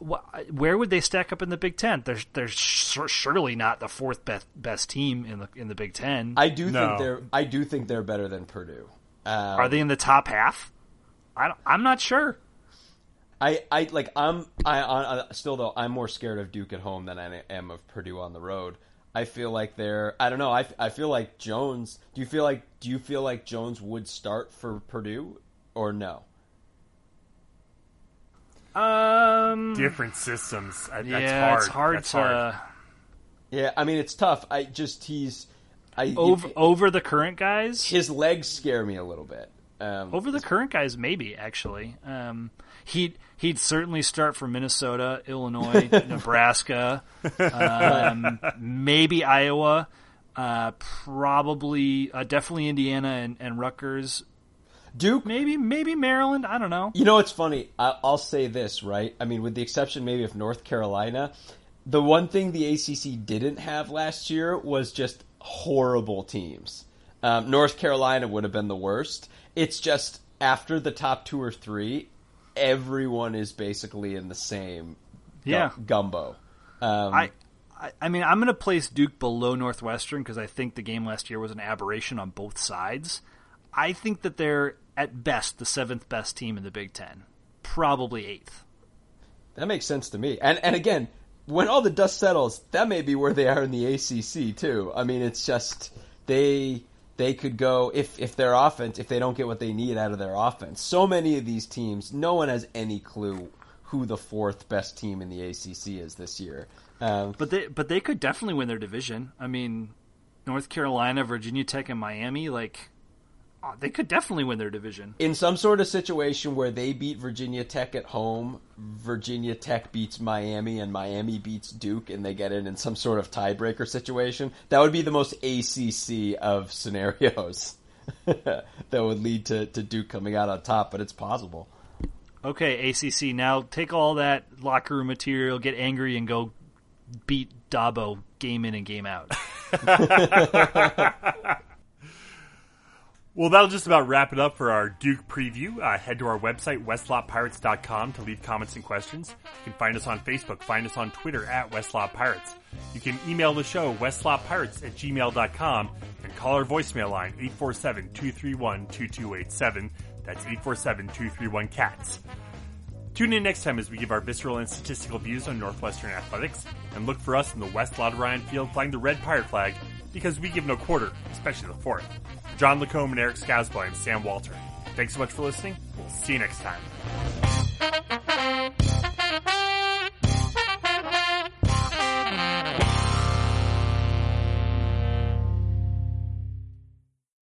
wh- 0.06 0.20
where 0.54 0.78
would 0.78 0.90
they 0.90 1.00
stack 1.02 1.32
up 1.32 1.42
in 1.42 1.50
the 1.50 1.58
Big 1.58 1.78
Ten? 1.78 2.02
They're 2.06 2.18
they're 2.34 2.48
sur- 2.50 3.08
surely 3.08 3.56
not 3.56 3.80
the 3.80 3.88
fourth 3.88 4.26
best 4.26 4.48
best 4.56 4.90
team 4.90 5.26
in 5.26 5.40
the 5.40 5.50
in 5.56 5.68
the 5.70 5.76
Big 5.76 5.94
Ten. 5.94 6.34
I 6.38 6.50
do 6.50 6.70
No. 6.70 6.88
think 6.88 7.00
they're 7.00 7.22
I 7.32 7.44
do 7.46 7.64
think 7.64 7.88
they're 7.88 8.04
better 8.04 8.28
than 8.28 8.46
Purdue. 8.46 8.90
Um, 9.26 9.34
Are 9.60 9.70
they 9.70 9.80
in 9.80 9.88
the 9.88 9.96
top 9.96 10.28
half? 10.28 10.72
I 11.38 11.48
don't, 11.48 11.60
I'm 11.66 11.84
not 11.84 12.02
sure. 12.02 12.38
I, 13.42 13.64
I 13.72 13.88
like 13.92 14.10
I'm 14.18 14.46
I, 14.66 14.82
I 14.82 15.24
still 15.32 15.56
though 15.56 15.72
I'm 15.78 15.92
more 15.94 16.10
scared 16.10 16.40
of 16.40 16.52
Duke 16.52 16.74
at 16.74 16.82
home 16.82 17.06
than 17.06 17.18
I 17.18 17.44
am 17.50 17.72
of 17.72 17.86
Purdue 17.88 18.20
on 18.20 18.34
the 18.34 18.42
road. 18.42 18.76
I 19.14 19.26
feel 19.26 19.52
like 19.52 19.76
they're 19.76 20.16
I 20.20 20.30
don't 20.30 20.40
know 20.40 20.52
I, 20.52 20.66
I 20.78 20.90
feel 20.90 21.10
like 21.10 21.38
Jones. 21.38 22.00
Do 22.14 22.22
you 22.22 22.28
feel 22.28 22.44
like 22.44 22.62
do 22.80 22.90
you 22.90 23.00
feel 23.00 23.22
like 23.22 23.46
Jones 23.46 23.82
would 23.82 24.08
start 24.08 24.54
for 24.54 24.80
Purdue 24.88 25.40
or 25.74 25.92
no? 25.94 26.24
Um, 28.76 29.74
Different 29.76 30.16
systems. 30.16 30.88
That's 30.92 31.08
yeah, 31.08 31.50
hard. 31.50 31.60
it's 31.60 31.68
hard 31.68 31.98
That's 31.98 32.12
to 32.12 32.18
hard. 32.18 32.56
Yeah, 33.52 33.72
I 33.76 33.84
mean 33.84 33.98
it's 33.98 34.14
tough. 34.14 34.46
I 34.52 34.64
just 34.64 35.04
he's 35.06 35.48
I 35.98 36.14
over 36.16 36.50
over 36.56 36.92
the 36.92 37.02
current 37.02 37.38
guys. 37.38 37.84
his 37.84 38.10
legs 38.10 38.48
scare 38.48 38.86
me 38.86 38.96
a 38.96 39.04
little 39.04 39.26
bit. 39.26 39.50
Um, 39.82 40.14
Over 40.14 40.30
the 40.32 40.42
current 40.42 40.72
guys, 40.72 40.98
maybe 40.98 41.36
actually. 41.38 41.96
Um, 42.06 42.52
he'd 42.90 43.18
he'd 43.38 43.60
certainly 43.60 44.02
start 44.02 44.36
for 44.36 44.48
Minnesota, 44.48 45.22
Illinois, 45.28 45.90
Nebraska, 46.08 47.04
um, 47.40 48.40
maybe 48.60 49.24
Iowa, 49.24 49.88
uh, 50.36 50.72
probably 50.72 52.12
uh, 52.12 52.24
definitely 52.24 52.68
Indiana 52.68 53.10
and, 53.10 53.38
and 53.40 53.60
Rutgers, 53.60 54.24
Duke 54.96 55.26
maybe 55.26 55.58
maybe 55.58 55.96
Maryland. 55.96 56.46
I 56.46 56.58
don't 56.58 56.70
know. 56.70 56.92
You 56.94 57.06
know, 57.06 57.20
it's 57.20 57.32
funny. 57.32 57.70
I, 57.78 57.98
I'll 58.04 58.18
say 58.18 58.48
this, 58.48 58.84
right? 58.84 59.16
I 59.20 59.26
mean, 59.26 59.42
with 59.42 59.56
the 59.56 59.62
exception 59.62 60.06
maybe 60.06 60.24
of 60.24 60.36
North 60.36 60.64
Carolina, 60.64 61.32
the 61.86 62.02
one 62.02 62.28
thing 62.28 62.52
the 62.52 62.74
ACC 62.74 63.26
didn't 63.26 63.58
have 63.58 63.90
last 63.90 64.30
year 64.30 64.58
was 64.58 64.92
just 64.92 65.24
horrible 65.40 66.24
teams. 66.24 66.86
Um, 67.22 67.52
North 67.52 67.78
Carolina 67.78 68.28
would 68.28 68.44
have 68.44 68.54
been 68.54 68.68
the 68.68 68.76
worst. 68.76 69.30
It's 69.56 69.80
just 69.80 70.22
after 70.40 70.80
the 70.80 70.92
top 70.92 71.26
two 71.26 71.42
or 71.42 71.52
three, 71.52 72.08
everyone 72.60 73.36
is 73.36 73.52
basically 73.52 74.16
in 74.16 74.28
the 74.30 74.36
same 74.36 74.96
gu- 75.46 75.52
Yeah. 75.52 75.72
gumbo. 75.86 76.36
Um, 76.82 77.14
I, 77.14 77.32
I 77.80 77.92
I 78.02 78.10
mean, 78.10 78.24
I'm 78.24 78.38
going 78.40 78.48
to 78.48 78.54
place 78.54 78.88
Duke 78.90 79.20
below 79.20 79.56
Northwestern 79.56 80.22
because 80.22 80.38
I 80.38 80.48
think 80.48 80.76
the 80.76 80.82
game 80.82 81.06
last 81.06 81.30
year 81.30 81.40
was 81.40 81.52
an 81.52 81.60
aberration 81.60 82.20
on 82.20 82.30
both 82.30 82.58
sides. 82.58 83.22
I 83.74 83.94
think 83.94 84.22
that 84.24 84.38
they're 84.38 84.76
at 84.98 85.24
best 85.24 85.60
the 85.60 85.66
seventh 85.66 86.10
best 86.10 86.36
team 86.38 86.58
in 86.58 86.64
the 86.64 86.72
Big 86.72 86.92
Ten, 86.94 87.24
probably 87.64 88.26
eighth. 88.26 88.64
That 89.56 89.68
makes 89.68 89.86
sense 89.86 90.10
to 90.10 90.18
me. 90.18 90.38
And 90.42 90.60
and 90.64 90.76
again, 90.76 91.08
when 91.46 91.68
all 91.68 91.82
the 91.82 91.90
dust 91.90 92.18
settles, 92.18 92.62
that 92.72 92.88
may 92.88 93.02
be 93.02 93.16
where 93.16 93.34
they 93.34 93.48
are 93.48 93.64
in 93.64 93.72
the 93.72 93.86
ACC 93.94 94.56
too. 94.56 94.92
I 94.96 95.04
mean, 95.04 95.22
it's 95.22 95.46
just 95.46 95.92
they 96.26 96.84
they 97.20 97.34
could 97.34 97.58
go 97.58 97.92
if 97.94 98.18
if 98.18 98.38
their 98.38 98.54
offense 98.54 98.98
if 98.98 99.10
they 99.10 99.20
don't 99.20 99.36
get 99.36 99.46
what 99.46 99.60
they 99.60 99.74
need 99.74 99.98
out 99.98 100.12
of 100.14 100.20
their 100.20 100.34
offense. 100.34 100.80
So 100.80 101.06
many 101.06 101.38
of 101.38 101.46
these 101.46 101.66
teams, 101.66 102.14
no 102.14 102.34
one 102.34 102.48
has 102.48 102.66
any 102.74 103.00
clue 103.00 103.52
who 103.84 104.06
the 104.06 104.16
fourth 104.16 104.70
best 104.70 104.98
team 104.98 105.22
in 105.22 105.30
the 105.30 105.42
ACC 105.42 106.00
is 106.00 106.16
this 106.16 106.40
year. 106.40 106.68
Um, 107.02 107.36
But 107.38 107.50
they 107.50 107.68
but 107.68 107.90
they 107.90 108.00
could 108.00 108.22
definitely 108.22 108.54
win 108.54 108.70
their 108.70 108.78
division. 108.78 109.34
I 109.38 109.48
mean, 109.48 109.90
North 110.48 110.70
Carolina, 110.70 111.26
Virginia 111.26 111.66
Tech, 111.66 111.90
and 111.90 112.00
Miami, 112.00 112.48
like 112.48 112.90
Uh, 113.62 113.74
they 113.80 113.90
could 113.90 114.08
definitely 114.08 114.46
win 114.46 114.58
their 114.58 114.70
division. 114.70 115.14
in 115.20 115.36
some 115.36 115.58
sort 115.58 115.82
of 115.82 115.88
situation 115.88 116.56
where 116.56 116.72
they 116.72 116.94
beat 116.94 117.18
Virginia 117.18 117.64
Tech 117.66 117.94
at 117.94 118.06
home, 118.06 118.62
Virginia 118.78 119.54
Tech 119.54 119.92
beats 119.92 120.20
Miami, 120.20 120.80
and 120.80 120.94
Miami 120.94 121.40
beats 121.40 121.70
Duke, 121.72 122.10
and 122.10 122.24
they 122.26 122.34
get 122.34 122.54
in 122.54 122.68
in 122.68 122.78
some 122.78 122.96
sort 122.96 123.20
of 123.20 123.30
tiebreaker 123.32 123.86
situation, 123.88 124.54
that 124.70 124.80
would 124.80 124.94
be 124.94 125.02
the 125.02 125.12
most 125.12 125.34
ACC 125.44 126.38
of 126.42 126.72
scenarios 126.82 127.76
that 128.26 128.66
would 128.92 129.22
lead 129.22 129.46
to, 129.48 129.66
to 129.66 129.84
Duke 129.84 130.08
coming 130.08 130.36
out 130.36 130.48
on 130.48 130.62
top, 130.62 130.92
but 130.92 131.02
it's 131.02 131.14
possible. 131.14 131.68
Okay, 132.46 132.90
ACC. 132.90 133.36
Now 133.36 133.64
take 133.70 133.92
all 133.92 134.16
that 134.16 134.46
locker 134.62 134.96
room 134.96 135.08
material, 135.08 135.60
get 135.60 135.76
angry, 135.76 136.16
and 136.16 136.26
go 136.26 136.54
beat 137.28 137.52
Dabo 137.70 138.24
game 138.40 138.64
in 138.64 138.74
and 138.74 138.86
game 138.86 139.06
out. 139.06 139.36
Well, 143.40 143.50
that'll 143.50 143.70
just 143.70 143.88
about 143.88 144.08
wrap 144.10 144.34
it 144.34 144.40
up 144.40 144.58
for 144.58 144.70
our 144.70 144.90
Duke 144.90 145.26
preview. 145.30 145.82
Uh, 145.82 145.98
head 145.98 146.20
to 146.20 146.28
our 146.28 146.38
website, 146.38 146.84
westlotpirates.com, 146.84 148.12
to 148.12 148.22
leave 148.22 148.42
comments 148.42 148.76
and 148.76 148.84
questions. 148.84 149.34
You 149.44 149.72
can 149.72 149.80
find 149.80 149.96
us 149.96 150.08
on 150.08 150.20
Facebook, 150.20 150.62
find 150.62 150.86
us 150.86 150.98
on 150.98 151.12
Twitter 151.12 151.46
at 151.46 151.72
Westlot 151.72 152.12
Pirates. 152.12 152.58
You 152.94 153.00
can 153.00 153.18
email 153.30 153.54
the 153.54 153.64
show, 153.64 153.94
westlotpirates 153.94 154.84
at 154.84 154.98
gmail.com, 154.98 155.90
and 156.22 156.36
call 156.36 156.56
our 156.56 156.66
voicemail 156.66 157.12
line, 157.12 157.32
847-231-2287. 157.58 159.90
That's 160.26 160.44
847-231-CATS. 160.44 162.20
Tune 163.14 163.32
in 163.32 163.44
next 163.44 163.64
time 163.64 163.80
as 163.80 163.90
we 163.90 163.96
give 163.96 164.12
our 164.12 164.20
visceral 164.20 164.58
and 164.58 164.70
statistical 164.70 165.18
views 165.18 165.48
on 165.48 165.62
Northwestern 165.62 166.10
athletics, 166.10 166.66
and 166.94 167.06
look 167.06 167.22
for 167.22 167.38
us 167.38 167.54
in 167.54 167.62
the 167.62 167.68
West 167.68 168.00
Lot 168.00 168.18
Ryan 168.18 168.42
Field 168.42 168.74
flying 168.74 168.92
the 168.92 168.98
red 168.98 169.22
pirate 169.22 169.46
flag, 169.46 169.76
because 170.12 170.42
we 170.42 170.50
give 170.50 170.66
no 170.66 170.76
quarter, 170.76 171.14
especially 171.32 171.70
the 171.70 171.76
fourth. 171.76 172.04
John 172.60 172.82
Lacombe 172.82 173.12
and 173.12 173.20
Eric 173.22 173.38
Skazbo, 173.38 173.80
I'm 173.80 173.94
Sam 173.94 174.22
Walter. 174.22 174.52
Thanks 174.98 175.14
so 175.14 175.20
much 175.20 175.32
for 175.32 175.44
listening. 175.44 175.78
We'll 175.98 176.10
see 176.10 176.34
you 176.34 176.40
next 176.40 176.60
time. 176.60 177.69